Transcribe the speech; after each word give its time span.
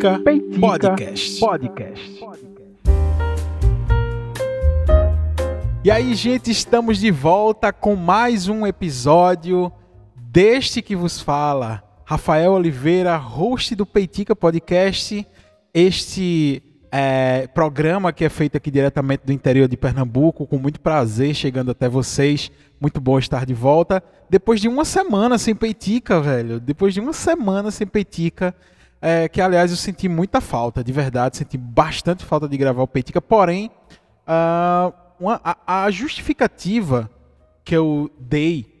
Peitica, 0.00 0.18
Peitica 0.20 0.60
Podcast. 0.60 1.40
Podcast. 1.40 2.24
E 5.84 5.90
aí, 5.90 6.14
gente, 6.14 6.50
estamos 6.50 6.98
de 6.98 7.10
volta 7.10 7.70
com 7.70 7.94
mais 7.94 8.48
um 8.48 8.66
episódio 8.66 9.70
deste 10.16 10.80
que 10.80 10.96
vos 10.96 11.20
fala. 11.20 11.82
Rafael 12.06 12.52
Oliveira, 12.52 13.14
host 13.18 13.74
do 13.74 13.84
Peitica 13.84 14.34
Podcast. 14.34 15.26
Este 15.74 16.62
é, 16.90 17.46
programa 17.48 18.10
que 18.10 18.24
é 18.24 18.30
feito 18.30 18.56
aqui 18.56 18.70
diretamente 18.70 19.26
do 19.26 19.32
interior 19.34 19.68
de 19.68 19.76
Pernambuco, 19.76 20.46
com 20.46 20.56
muito 20.56 20.80
prazer 20.80 21.34
chegando 21.34 21.72
até 21.72 21.90
vocês. 21.90 22.50
Muito 22.80 23.02
bom 23.02 23.18
estar 23.18 23.44
de 23.44 23.52
volta. 23.52 24.02
Depois 24.30 24.62
de 24.62 24.68
uma 24.68 24.86
semana 24.86 25.36
sem 25.36 25.54
Peitica, 25.54 26.22
velho. 26.22 26.58
Depois 26.58 26.94
de 26.94 27.00
uma 27.00 27.12
semana 27.12 27.70
sem 27.70 27.86
Peitica. 27.86 28.54
É, 29.02 29.28
que 29.28 29.40
aliás 29.40 29.70
eu 29.70 29.76
senti 29.76 30.08
muita 30.08 30.40
falta, 30.40 30.84
de 30.84 30.92
verdade, 30.92 31.38
senti 31.38 31.56
bastante 31.56 32.24
falta 32.24 32.46
de 32.46 32.56
gravar 32.56 32.82
o 32.82 32.86
Peitica, 32.86 33.20
porém, 33.20 33.70
uh, 34.26 34.92
uma, 35.18 35.40
a, 35.42 35.84
a 35.84 35.90
justificativa 35.90 37.10
que 37.64 37.74
eu 37.74 38.10
dei 38.18 38.80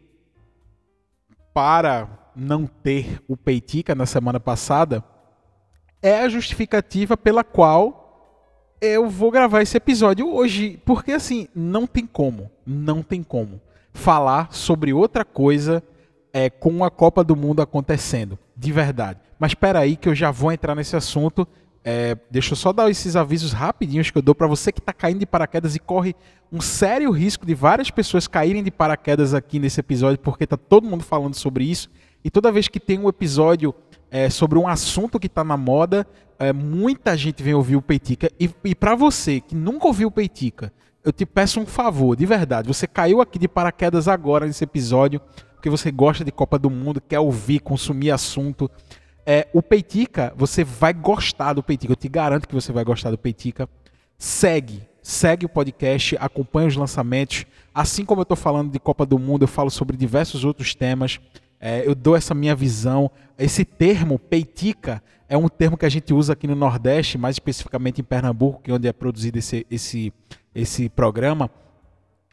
para 1.54 2.08
não 2.36 2.66
ter 2.66 3.22
o 3.28 3.36
Peitica 3.36 3.94
na 3.94 4.06
semana 4.06 4.38
passada 4.38 5.02
é 6.02 6.20
a 6.20 6.28
justificativa 6.28 7.16
pela 7.16 7.44
qual 7.44 8.76
eu 8.80 9.08
vou 9.08 9.30
gravar 9.30 9.60
esse 9.60 9.76
episódio 9.76 10.32
hoje, 10.32 10.80
porque 10.84 11.12
assim, 11.12 11.48
não 11.54 11.86
tem 11.86 12.06
como, 12.06 12.50
não 12.64 13.02
tem 13.02 13.22
como 13.22 13.60
falar 13.92 14.52
sobre 14.52 14.92
outra 14.92 15.24
coisa 15.24 15.82
é, 16.32 16.48
com 16.48 16.84
a 16.84 16.90
Copa 16.90 17.22
do 17.24 17.34
Mundo 17.34 17.60
acontecendo, 17.60 18.38
de 18.56 18.72
verdade. 18.72 19.18
Mas 19.38 19.52
espera 19.52 19.80
aí 19.80 19.96
que 19.96 20.08
eu 20.08 20.14
já 20.14 20.30
vou 20.30 20.52
entrar 20.52 20.74
nesse 20.74 20.96
assunto. 20.96 21.46
É, 21.82 22.16
deixa 22.30 22.52
eu 22.52 22.56
só 22.56 22.72
dar 22.72 22.90
esses 22.90 23.16
avisos 23.16 23.52
rapidinhos 23.52 24.10
que 24.10 24.18
eu 24.18 24.22
dou 24.22 24.34
para 24.34 24.46
você 24.46 24.70
que 24.70 24.80
está 24.80 24.92
caindo 24.92 25.20
de 25.20 25.26
paraquedas 25.26 25.74
e 25.74 25.78
corre 25.78 26.14
um 26.52 26.60
sério 26.60 27.10
risco 27.10 27.46
de 27.46 27.54
várias 27.54 27.90
pessoas 27.90 28.28
caírem 28.28 28.62
de 28.62 28.70
paraquedas 28.70 29.32
aqui 29.32 29.58
nesse 29.58 29.80
episódio, 29.80 30.18
porque 30.18 30.44
está 30.44 30.56
todo 30.56 30.86
mundo 30.86 31.02
falando 31.02 31.34
sobre 31.34 31.64
isso. 31.64 31.88
E 32.22 32.30
toda 32.30 32.52
vez 32.52 32.68
que 32.68 32.78
tem 32.78 32.98
um 32.98 33.08
episódio 33.08 33.74
é, 34.10 34.28
sobre 34.28 34.58
um 34.58 34.68
assunto 34.68 35.18
que 35.18 35.26
está 35.26 35.42
na 35.42 35.56
moda, 35.56 36.06
é, 36.38 36.52
muita 36.52 37.16
gente 37.16 37.42
vem 37.42 37.54
ouvir 37.54 37.76
o 37.76 37.82
Peitica. 37.82 38.30
E, 38.38 38.50
e 38.64 38.74
para 38.74 38.94
você 38.94 39.40
que 39.40 39.54
nunca 39.54 39.86
ouviu 39.86 40.08
o 40.08 40.10
Peitica, 40.12 40.72
eu 41.04 41.12
te 41.12 41.24
peço 41.24 41.60
um 41.60 41.66
favor, 41.66 42.16
de 42.16 42.26
verdade. 42.26 42.68
Você 42.68 42.86
caiu 42.86 43.20
aqui 43.20 43.38
de 43.38 43.48
paraquedas 43.48 44.08
agora 44.08 44.46
nesse 44.46 44.64
episódio 44.64 45.20
porque 45.60 45.68
você 45.68 45.90
gosta 45.90 46.24
de 46.24 46.32
Copa 46.32 46.58
do 46.58 46.70
Mundo, 46.70 47.02
quer 47.02 47.20
ouvir, 47.20 47.60
consumir 47.60 48.10
assunto. 48.10 48.70
É, 49.26 49.46
o 49.52 49.62
Peitica, 49.62 50.32
você 50.34 50.64
vai 50.64 50.94
gostar 50.94 51.52
do 51.52 51.62
Peitica. 51.62 51.92
Eu 51.92 51.96
te 51.96 52.08
garanto 52.08 52.48
que 52.48 52.54
você 52.54 52.72
vai 52.72 52.82
gostar 52.82 53.10
do 53.10 53.18
Peitica. 53.18 53.68
Segue, 54.16 54.82
segue 55.02 55.44
o 55.44 55.50
podcast, 55.50 56.16
acompanha 56.18 56.66
os 56.66 56.76
lançamentos. 56.76 57.44
Assim 57.74 58.06
como 58.06 58.20
eu 58.20 58.22
estou 58.22 58.38
falando 58.38 58.72
de 58.72 58.78
Copa 58.78 59.04
do 59.04 59.18
Mundo, 59.18 59.42
eu 59.42 59.48
falo 59.48 59.70
sobre 59.70 59.98
diversos 59.98 60.46
outros 60.46 60.74
temas. 60.74 61.20
É, 61.60 61.86
eu 61.86 61.94
dou 61.94 62.16
essa 62.16 62.32
minha 62.32 62.54
visão. 62.54 63.10
Esse 63.38 63.62
termo, 63.62 64.18
peitica, 64.18 65.02
é 65.28 65.36
um 65.36 65.46
termo 65.46 65.76
que 65.76 65.84
a 65.84 65.90
gente 65.90 66.14
usa 66.14 66.32
aqui 66.32 66.46
no 66.46 66.54
Nordeste, 66.54 67.18
mais 67.18 67.36
especificamente 67.36 68.00
em 68.00 68.04
Pernambuco, 68.04 68.62
que 68.62 68.70
é 68.70 68.74
onde 68.74 68.88
é 68.88 68.94
produzido 68.94 69.38
esse, 69.38 69.66
esse, 69.70 70.10
esse 70.54 70.88
programa. 70.88 71.50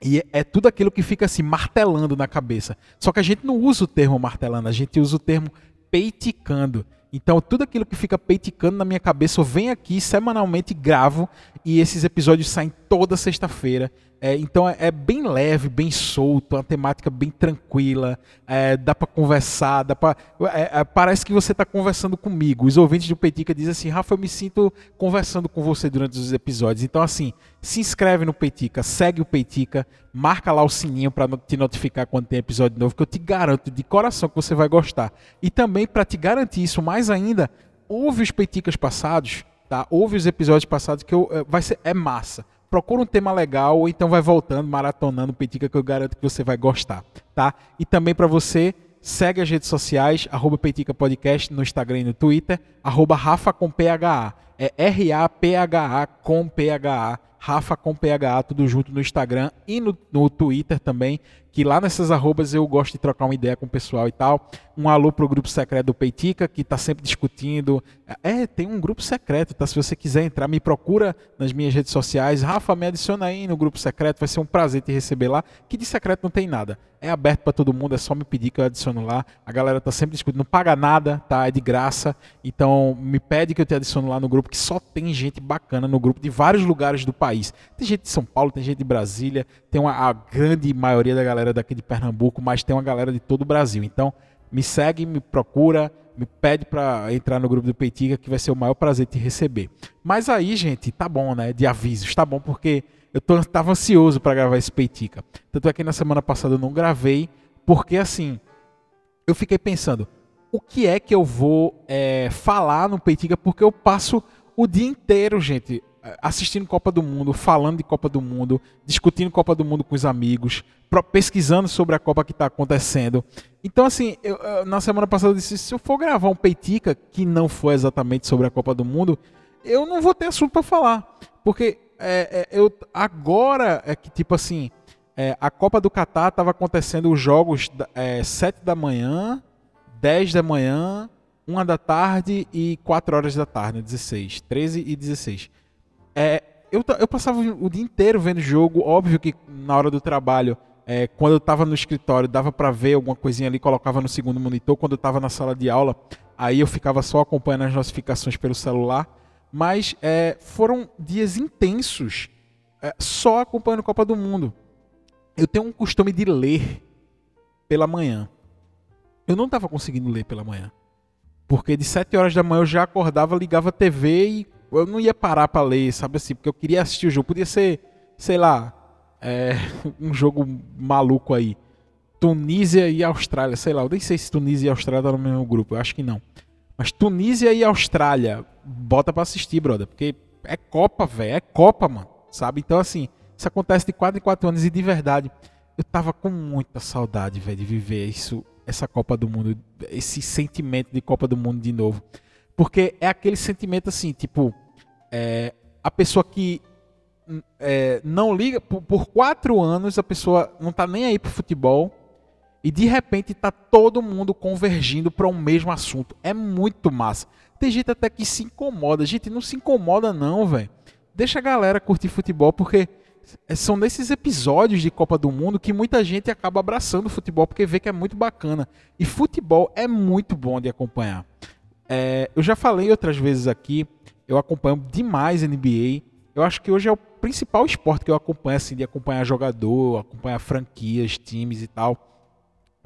E 0.04 0.24
é 0.32 0.44
tudo 0.44 0.68
aquilo 0.68 0.92
que 0.92 1.02
fica 1.02 1.26
assim 1.26 1.42
martelando 1.42 2.16
na 2.16 2.28
cabeça. 2.28 2.78
Só 3.00 3.12
que 3.12 3.20
a 3.20 3.24
gente 3.24 3.46
não 3.46 3.56
usa 3.56 3.84
o 3.84 3.88
termo 3.88 4.20
martelando, 4.20 4.68
a 4.68 4.72
gente 4.72 5.00
usa 5.00 5.16
o 5.16 5.20
termo 5.20 5.52
peiticando. 5.90 6.86
Então, 7.12 7.40
tudo 7.40 7.64
aquilo 7.64 7.86
que 7.86 7.96
fica 7.96 8.18
peiticando 8.18 8.78
na 8.78 8.86
minha 8.86 9.00
cabeça, 9.00 9.40
eu 9.40 9.44
venho 9.44 9.72
aqui 9.72 10.00
semanalmente, 10.02 10.74
gravo, 10.74 11.28
e 11.64 11.80
esses 11.80 12.04
episódios 12.04 12.50
saem 12.50 12.72
toda 12.90 13.16
sexta-feira. 13.16 13.92
É, 14.20 14.36
então, 14.36 14.68
é, 14.68 14.76
é, 14.80 14.92
bem 14.92 15.28
leve, 15.28 15.70
bem 15.70 15.92
solto, 15.92 16.56
uma 16.56 16.64
temática 16.64 17.10
bem 17.10 17.30
tranquila, 17.30 18.18
é, 18.48 18.76
dá 18.76 18.96
para 18.96 19.08
conversar, 19.08 19.84
dá 19.84 19.96
pra, 19.96 20.16
é, 20.52 20.80
é, 20.80 20.84
parece 20.84 21.24
que 21.24 21.32
você 21.32 21.52
está 21.52 21.64
conversando 21.64 22.18
comigo. 22.18 22.66
Os 22.66 22.78
ouvintes 22.78 23.08
do 23.08 23.16
Peitica 23.16 23.54
dizem 23.54 23.72
assim, 23.72 23.90
Rafa, 23.90 24.16
eu 24.16 24.18
me 24.18 24.28
sinto 24.28 24.74
conversando 24.98 25.48
com 25.48 25.62
você 25.62 25.88
durante 25.90 26.18
os 26.18 26.34
episódios. 26.34 26.84
Então, 26.84 27.02
assim, 27.02 27.32
se 27.68 27.82
inscreve 27.82 28.24
no 28.24 28.34
Peitica, 28.34 28.82
segue 28.82 29.22
o 29.22 29.26
Peitica, 29.26 29.86
marca 30.14 30.54
lá 30.54 30.64
o 30.64 30.70
sininho 30.70 31.12
para 31.12 31.28
te 31.38 31.58
notificar 31.58 32.08
quando 32.08 32.26
tem 32.26 32.40
episódio 32.40 32.80
novo, 32.80 32.96
que 32.96 33.02
eu 33.02 33.06
te 33.06 33.20
garanto 33.20 33.70
de 33.70 33.84
coração 33.84 34.30
que 34.30 34.36
você 34.38 34.56
vai 34.56 34.70
gostar. 34.70 35.12
E 35.42 35.52
também, 35.52 35.86
para 35.86 36.06
te 36.06 36.16
garantir 36.16 36.64
isso 36.64 36.82
mais 36.82 37.10
ainda, 37.10 37.50
ouve 37.90 38.24
os 38.24 38.32
Peiticas 38.32 38.78
passados, 38.78 39.44
tá? 39.68 39.86
Ouve 39.90 40.16
os 40.16 40.26
episódios 40.26 40.64
passados 40.64 41.04
que 41.04 41.14
eu, 41.14 41.28
eh, 41.30 41.44
vai 41.46 41.62
ser, 41.62 41.78
é 41.84 41.94
massa. 41.94 42.46
Procura 42.70 43.02
um 43.02 43.06
tema 43.06 43.34
legal 43.34 43.78
ou 43.78 43.90
então 43.90 44.08
vai 44.08 44.22
voltando, 44.22 44.66
maratonando 44.66 45.34
Peitica 45.34 45.68
que 45.68 45.76
eu 45.76 45.84
garanto 45.84 46.16
que 46.16 46.24
você 46.24 46.46
vai 46.46 46.56
gostar, 46.56 47.04
tá? 47.36 47.54
E 47.78 47.86
também 47.86 48.16
para 48.16 48.28
você 48.28 48.74
segue 49.02 49.42
as 49.42 49.50
redes 49.50 49.68
sociais, 49.68 50.26
arroba 50.32 50.58
Peitica 50.58 50.94
Podcast 50.94 51.54
no 51.54 51.62
Instagram 51.62 52.00
e 52.00 52.04
no 52.06 52.14
Twitter, 52.14 52.62
arroba 52.82 53.18
Rafa 53.18 53.52
com 53.52 53.70
PHA. 53.70 54.34
É 54.58 54.72
R-A-P-H-A 54.78 56.08
com 56.08 56.48
PHA. 56.48 57.27
Rafa 57.40 57.78
com 57.78 57.94
PHA, 57.94 58.44
tudo 58.44 58.68
junto 58.68 58.92
no 58.92 59.00
Instagram 59.00 59.52
e 59.68 59.80
no, 59.80 59.98
no 60.12 60.30
Twitter 60.30 60.80
também, 60.80 61.20
que 61.52 61.64
lá 61.64 61.82
nessas 61.82 62.12
arrobas 62.12 62.54
eu 62.54 62.68
gosto 62.68 62.94
de 62.94 63.00
trocar 63.00 63.26
uma 63.26 63.34
ideia 63.34 63.56
com 63.56 63.66
o 63.66 63.70
pessoal 63.70 64.08
e 64.08 64.12
tal. 64.12 64.50
Um 64.78 64.88
alô 64.88 65.12
pro 65.12 65.28
grupo 65.28 65.48
secreto 65.50 65.88
do 65.88 65.94
Peitica, 65.94 66.48
que 66.48 66.62
está 66.62 66.78
sempre 66.78 67.04
discutindo. 67.04 67.84
É, 68.22 68.46
tem 68.46 68.68
um 68.68 68.80
grupo 68.80 69.02
secreto, 69.02 69.54
tá? 69.54 69.66
Se 69.66 69.76
você 69.76 69.96
quiser 69.96 70.24
entrar, 70.24 70.48
me 70.48 70.60
procura 70.60 71.16
nas 71.40 71.52
minhas 71.52 71.74
redes 71.74 71.92
sociais. 71.92 72.44
Rafa, 72.44 72.76
me 72.76 72.86
adiciona 72.86 73.26
aí 73.26 73.48
no 73.48 73.58
grupo 73.58 73.80
secreto, 73.80 74.20
vai 74.20 74.28
ser 74.28 74.40
um 74.40 74.46
prazer 74.46 74.82
te 74.82 74.92
receber 74.92 75.30
lá. 75.30 75.44
Que 75.68 75.78
de 75.78 75.86
secreto 75.86 76.24
não 76.24 76.30
tem 76.30 76.48
nada. 76.48 76.78
É 77.00 77.10
aberto 77.10 77.42
para 77.42 77.54
todo 77.54 77.72
mundo, 77.72 77.94
é 77.94 77.98
só 77.98 78.16
me 78.16 78.24
pedir 78.24 78.50
que 78.50 78.60
eu 78.60 78.66
adiciono 78.66 79.06
lá. 79.06 79.24
A 79.46 79.52
galera 79.52 79.80
tá 79.80 79.92
sempre 79.92 80.14
discutindo, 80.14 80.40
não 80.40 80.46
paga 80.46 80.76
nada, 80.76 81.22
tá? 81.30 81.48
É 81.48 81.52
de 81.52 81.62
graça. 81.62 82.16
Então, 82.44 82.98
me 83.00 83.20
pede 83.20 83.54
que 83.54 83.62
eu 83.62 83.66
te 83.66 83.76
adiciono 83.76 84.10
lá 84.10 84.20
no 84.20 84.28
grupo, 84.28 84.50
que 84.50 84.58
só 84.58 84.80
tem 84.80 85.14
gente 85.14 85.40
bacana 85.40 85.88
no 85.88 86.00
grupo 86.00 86.20
de 86.20 86.30
vários 86.30 86.64
lugares 86.64 87.06
do 87.06 87.14
país. 87.14 87.54
Tem 87.78 87.88
gente 87.88 88.02
de 88.02 88.10
São 88.10 88.26
Paulo, 88.26 88.52
tem 88.52 88.64
gente 88.64 88.80
de 88.80 88.84
Brasília, 88.84 89.46
tem 89.70 89.80
uma, 89.80 89.92
a 89.92 90.12
grande 90.12 90.74
maioria 90.74 91.14
da 91.14 91.24
galera 91.24 91.54
daqui 91.54 91.76
de 91.76 91.84
Pernambuco, 91.84 92.42
mas 92.42 92.64
tem 92.64 92.76
uma 92.76 92.82
galera 92.82 93.12
de 93.12 93.20
todo 93.20 93.44
o 93.44 93.46
Brasil. 93.46 93.84
Então, 93.84 94.12
me 94.52 94.64
segue, 94.64 95.06
me 95.06 95.20
procura, 95.20 95.92
me 96.18 96.26
pede 96.26 96.66
para 96.66 97.14
entrar 97.14 97.40
no 97.40 97.48
grupo 97.48 97.68
do 97.68 97.76
Peitica, 97.76 98.18
que 98.18 98.30
vai 98.30 98.40
ser 98.40 98.50
o 98.50 98.56
maior 98.56 98.74
prazer 98.74 99.06
te 99.06 99.20
receber. 99.20 99.70
Mas 100.04 100.30
aí, 100.30 100.56
gente, 100.56 100.92
tá 100.92 101.08
bom, 101.08 101.36
né? 101.36 101.54
De 101.54 101.68
avisos, 101.68 102.14
tá 102.16 102.26
bom, 102.26 102.40
porque 102.40 102.84
eu 103.14 103.22
tô, 103.22 103.44
tava 103.44 103.72
ansioso 103.72 104.20
para 104.20 104.36
gravar 104.36 104.58
esse 104.58 104.72
Peitica. 104.72 105.24
Tanto 105.52 105.70
é 105.70 105.74
que 105.74 105.84
na 105.84 105.94
semana 105.94 106.22
passada 106.22 106.56
eu 106.56 106.60
não 106.60 106.74
gravei, 106.74 107.30
porque 107.66 107.98
assim, 107.98 108.40
eu 109.26 109.36
fiquei 109.36 109.58
pensando, 109.58 110.08
o 110.52 110.60
que 110.62 110.88
é 110.88 111.00
que 111.00 111.14
eu 111.14 111.24
vou 111.24 111.84
é, 111.88 112.30
falar 112.32 112.88
no 112.90 113.00
Peitica, 113.00 113.36
porque 113.36 113.64
eu 113.64 113.72
passo 113.72 114.24
o 114.56 114.66
dia 114.66 114.88
inteiro, 114.88 115.40
gente, 115.40 115.84
assistindo 116.22 116.66
Copa 116.66 116.92
do 116.92 117.04
Mundo, 117.04 117.34
falando 117.34 117.78
de 117.78 117.84
Copa 117.84 118.08
do 118.08 118.22
Mundo, 118.22 118.62
discutindo 118.86 119.30
Copa 119.30 119.54
do 119.54 119.66
Mundo 119.66 119.84
com 119.84 119.96
os 119.96 120.06
amigos, 120.06 120.64
pesquisando 121.12 121.68
sobre 121.68 121.96
a 121.96 122.00
Copa 122.00 122.24
que 122.24 122.32
está 122.32 122.46
acontecendo. 122.46 123.24
Então, 123.64 123.86
assim, 123.86 124.16
eu, 124.24 124.66
na 124.66 124.80
semana 124.80 125.06
passada 125.06 125.32
eu 125.32 125.36
disse: 125.36 125.58
se 125.58 125.74
eu 125.74 125.80
for 125.80 125.98
gravar 125.98 126.30
um 126.30 126.36
Peitica, 126.36 126.96
que 126.96 127.26
não 127.26 127.50
foi 127.50 127.74
exatamente 127.74 128.26
sobre 128.26 128.48
a 128.48 128.50
Copa 128.50 128.74
do 128.74 128.86
Mundo, 128.86 129.20
eu 129.64 129.86
não 129.86 130.02
vou 130.02 130.14
ter 130.14 130.28
assunto 130.28 130.52
para 130.52 130.64
falar. 130.64 131.20
Porque 131.44 131.78
é, 132.00 132.48
é, 132.52 132.60
eu, 132.60 132.72
agora 132.94 133.82
é 133.86 133.96
que, 133.96 134.10
tipo 134.10 134.36
assim, 134.36 134.70
é, 135.16 135.36
a 135.40 135.50
Copa 135.50 135.82
do 135.82 135.90
Catar 135.90 136.30
estava 136.30 136.52
acontecendo 136.52 137.12
os 137.12 137.20
jogos 137.20 137.70
é, 137.96 138.24
7 138.24 138.64
da 138.64 138.76
manhã, 138.76 139.42
10 140.00 140.34
da 140.34 140.44
manhã, 140.44 141.10
1 141.48 141.66
da 141.66 141.78
tarde 141.78 142.48
e 142.54 142.78
4 142.84 143.16
horas 143.16 143.36
da 143.36 143.46
tarde, 143.46 143.82
16, 143.82 144.42
13 144.42 144.84
e 144.86 144.96
16. 144.96 145.50
É, 146.16 146.44
eu, 146.72 146.84
eu 147.00 147.08
passava 147.08 147.40
o 147.40 147.70
dia 147.70 147.84
inteiro 147.84 148.20
vendo 148.20 148.40
jogo, 148.40 148.82
óbvio 148.82 149.20
que 149.20 149.34
na 149.48 149.76
hora 149.76 149.90
do 149.90 150.02
trabalho, 150.02 150.58
é, 150.86 151.08
quando 151.08 151.34
eu 151.34 151.38
estava 151.38 151.66
no 151.66 151.74
escritório, 151.74 152.30
dava 152.30 152.52
para 152.52 152.72
ver 152.72 152.94
alguma 152.94 153.16
coisinha 153.16 153.50
ali, 153.50 153.60
colocava 153.60 154.02
no 154.02 154.08
segundo 154.08 154.40
monitor. 154.40 154.78
Quando 154.78 154.94
eu 154.94 154.98
estava 154.98 155.20
na 155.20 155.30
sala 155.30 155.54
de 155.54 155.70
aula, 155.70 155.96
aí 156.38 156.60
eu 156.60 156.68
ficava 156.68 157.02
só 157.02 157.20
acompanhando 157.20 157.64
as 157.64 157.74
notificações 157.74 158.38
pelo 158.38 158.56
celular. 158.56 159.08
Mas 159.52 159.96
é, 160.02 160.38
foram 160.40 160.90
dias 161.00 161.38
intensos, 161.38 162.30
é, 162.82 162.94
só 163.00 163.40
acompanhando 163.40 163.80
a 163.80 163.84
Copa 163.84 164.06
do 164.06 164.16
Mundo. 164.16 164.54
Eu 165.36 165.48
tenho 165.48 165.66
um 165.66 165.72
costume 165.72 166.12
de 166.12 166.26
ler 166.26 166.84
pela 167.68 167.88
manhã. 167.88 168.30
Eu 169.28 169.36
não 169.36 169.46
estava 169.46 169.68
conseguindo 169.68 170.10
ler 170.10 170.26
pela 170.26 170.44
manhã. 170.44 170.72
Porque 171.48 171.78
de 171.78 171.84
7 171.84 172.18
horas 172.18 172.34
da 172.34 172.44
manhã 172.44 172.62
eu 172.62 172.66
já 172.66 172.84
acordava, 172.84 173.36
ligava 173.36 173.70
a 173.70 173.72
TV 173.72 174.28
e 174.28 174.48
eu 174.72 174.86
não 174.86 175.00
ia 175.00 175.14
parar 175.14 175.48
para 175.48 175.62
ler, 175.62 175.94
sabe 175.94 176.18
assim, 176.18 176.36
porque 176.36 176.50
eu 176.50 176.54
queria 176.54 176.82
assistir 176.82 177.08
o 177.08 177.12
jogo. 177.12 177.28
Podia 177.28 177.46
ser, 177.46 177.80
sei 178.18 178.38
lá, 178.38 178.74
é, 179.22 179.54
um 180.00 180.14
jogo 180.14 180.48
maluco 180.78 181.34
aí. 181.34 181.58
Tunísia 182.20 182.90
e 182.90 183.04
Austrália, 183.04 183.56
sei 183.56 183.74
lá, 183.74 183.84
eu 183.84 183.90
nem 183.90 184.00
sei 184.00 184.18
se 184.18 184.32
Tunísia 184.32 184.68
e 184.68 184.70
Austrália 184.70 185.00
estão 185.00 185.12
no 185.12 185.24
mesmo 185.24 185.46
grupo, 185.46 185.76
eu 185.76 185.80
acho 185.80 185.94
que 185.94 186.02
não. 186.02 186.22
Mas 186.78 186.92
Tunísia 186.92 187.52
e 187.54 187.64
Austrália, 187.64 188.46
bota 188.64 189.12
para 189.12 189.24
assistir, 189.24 189.60
brother, 189.60 189.88
porque 189.88 190.16
é 190.44 190.56
Copa, 190.56 191.06
velho, 191.06 191.36
é 191.36 191.42
Copa, 191.42 191.88
mano, 191.88 192.08
sabe? 192.32 192.62
Então 192.62 192.80
assim, 192.80 193.08
isso 193.36 193.48
acontece 193.48 193.86
de 193.86 193.94
4 193.94 194.20
em 194.20 194.22
4 194.22 194.50
anos 194.50 194.64
e 194.64 194.70
de 194.70 194.82
verdade, 194.82 195.32
eu 195.78 195.84
tava 195.84 196.14
com 196.14 196.30
muita 196.30 196.80
saudade, 196.80 197.40
velho, 197.40 197.58
de 197.58 197.66
viver 197.66 198.06
isso, 198.06 198.46
essa 198.66 198.88
Copa 198.88 199.18
do 199.18 199.28
Mundo, 199.28 199.58
esse 199.90 200.22
sentimento 200.22 200.92
de 200.92 201.02
Copa 201.02 201.28
do 201.28 201.38
Mundo 201.38 201.62
de 201.62 201.72
novo. 201.72 202.02
Porque 202.56 202.96
é 203.00 203.08
aquele 203.08 203.36
sentimento 203.36 203.90
assim, 203.90 204.12
tipo, 204.12 204.54
é, 205.12 205.54
a 205.84 205.92
pessoa 205.92 206.24
que 206.24 206.62
é, 207.60 208.02
não 208.04 208.36
liga, 208.36 208.60
por, 208.60 208.82
por, 208.82 209.06
quatro 209.06 209.62
anos 209.62 210.00
a 210.00 210.04
pessoa 210.04 210.52
não 210.60 210.72
tá 210.72 210.88
nem 210.88 211.06
aí 211.06 211.20
pro 211.20 211.30
futebol 211.30 211.94
e 212.64 212.72
de 212.72 212.86
repente 212.86 213.34
tá 213.34 213.52
todo 213.52 214.02
mundo 214.02 214.34
convergindo 214.34 215.12
para 215.12 215.28
um 215.28 215.38
mesmo 215.38 215.72
assunto. 215.72 216.16
É 216.24 216.34
muito 216.34 216.92
massa. 216.92 217.28
Tem 217.60 217.72
gente 217.72 217.90
até 217.92 218.10
que 218.10 218.26
se 218.26 218.44
incomoda. 218.44 219.06
Gente, 219.06 219.30
não 219.30 219.42
se 219.42 219.56
incomoda 219.56 220.14
não, 220.14 220.46
velho. 220.46 220.70
Deixa 221.14 221.40
a 221.40 221.42
galera 221.42 221.80
curtir 221.80 222.08
futebol 222.08 222.54
porque 222.54 222.88
são 223.56 223.76
nesses 223.76 224.10
episódios 224.10 224.82
de 224.82 224.92
Copa 224.92 225.18
do 225.18 225.32
Mundo 225.32 225.60
que 225.60 225.74
muita 225.74 226.04
gente 226.04 226.32
acaba 226.32 226.60
abraçando 226.60 227.08
o 227.08 227.10
futebol 227.10 227.48
porque 227.48 227.66
vê 227.66 227.80
que 227.80 227.90
é 227.90 227.92
muito 227.92 228.16
bacana. 228.16 228.68
E 229.00 229.06
futebol 229.06 229.72
é 229.76 229.88
muito 229.88 230.36
bom 230.36 230.62
de 230.62 230.70
acompanhar. 230.70 231.26
É, 231.90 232.30
eu 232.36 232.44
já 232.44 232.56
falei 232.56 232.92
outras 232.92 233.18
vezes 233.18 233.48
aqui, 233.48 233.88
eu 234.28 234.38
acompanho 234.38 234.84
demais 234.92 235.42
NBA. 235.42 236.04
Eu 236.36 236.44
acho 236.44 236.62
que 236.62 236.72
hoje 236.72 236.88
é 236.88 236.92
o 236.92 236.98
principal 236.98 237.66
esporte 237.66 238.06
que 238.06 238.12
eu 238.12 238.16
acompanho, 238.16 238.58
assim, 238.58 238.76
de 238.76 238.84
acompanhar 238.84 239.24
jogador, 239.24 240.02
acompanhar 240.02 240.40
franquias, 240.40 241.18
times 241.18 241.62
e 241.62 241.68
tal. 241.68 242.07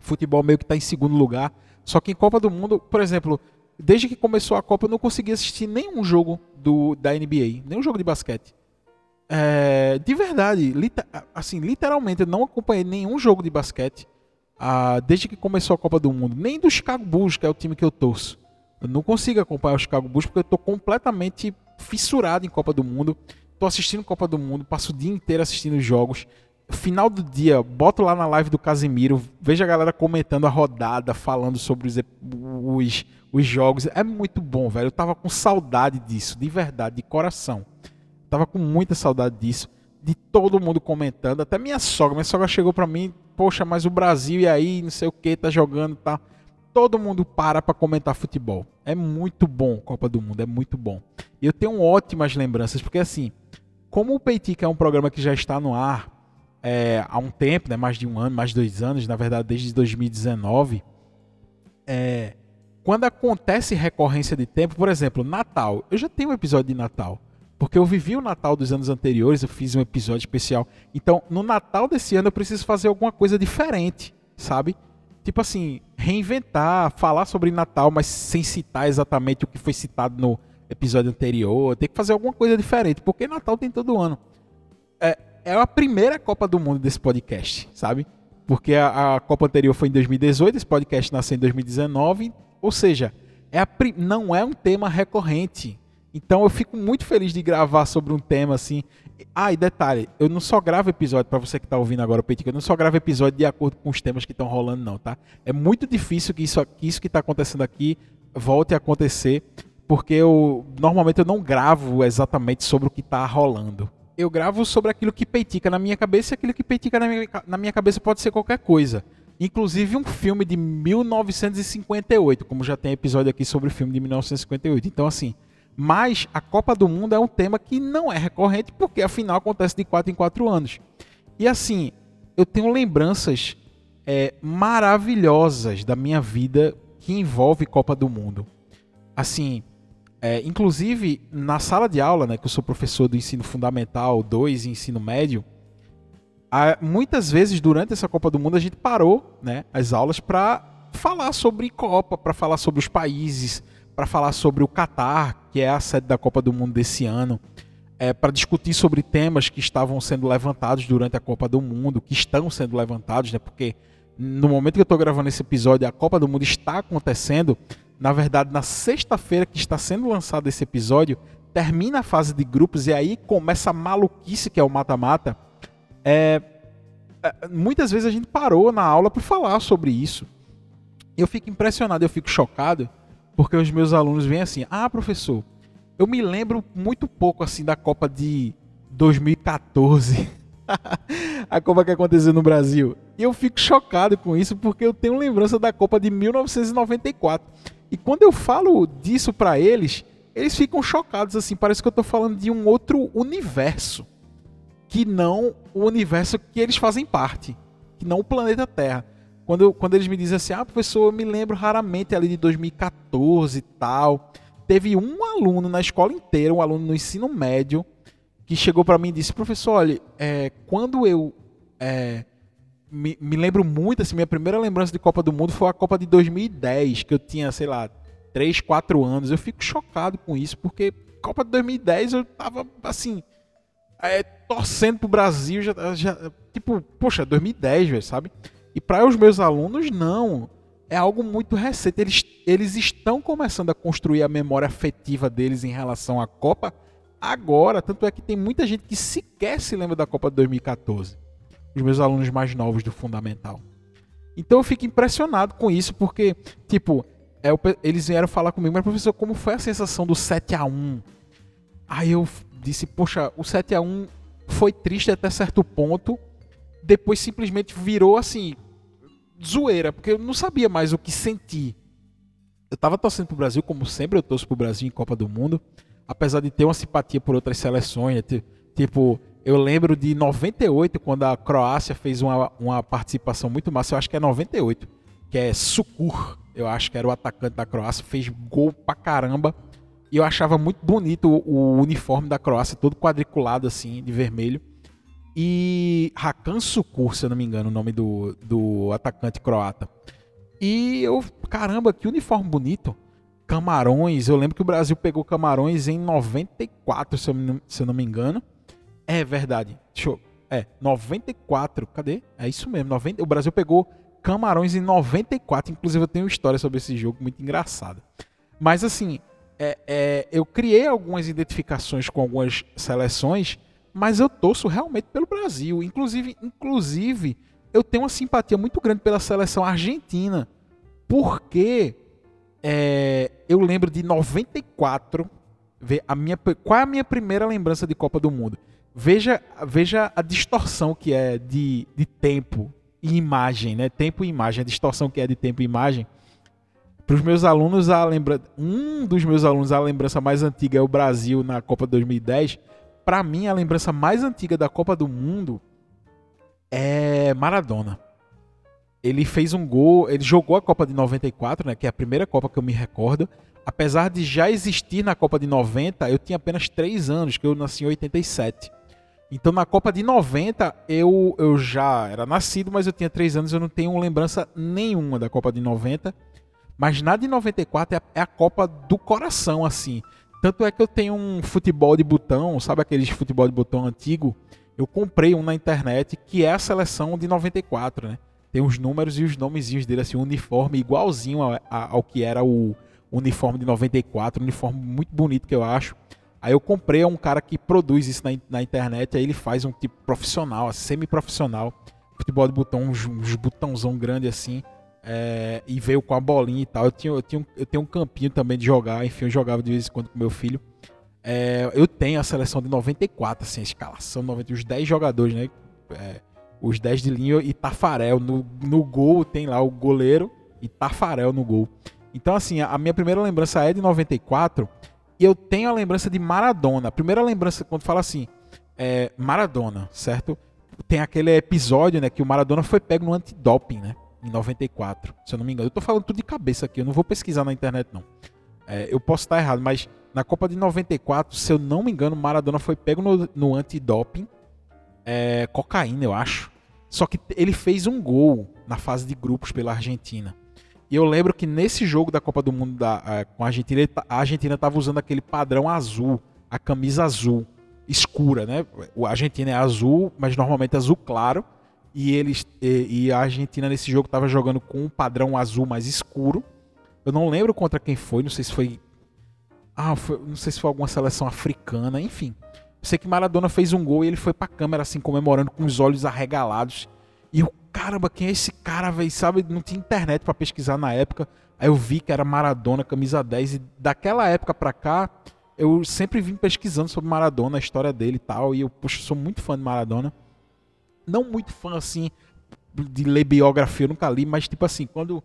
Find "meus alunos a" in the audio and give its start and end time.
347.21-348.05, 349.25-349.79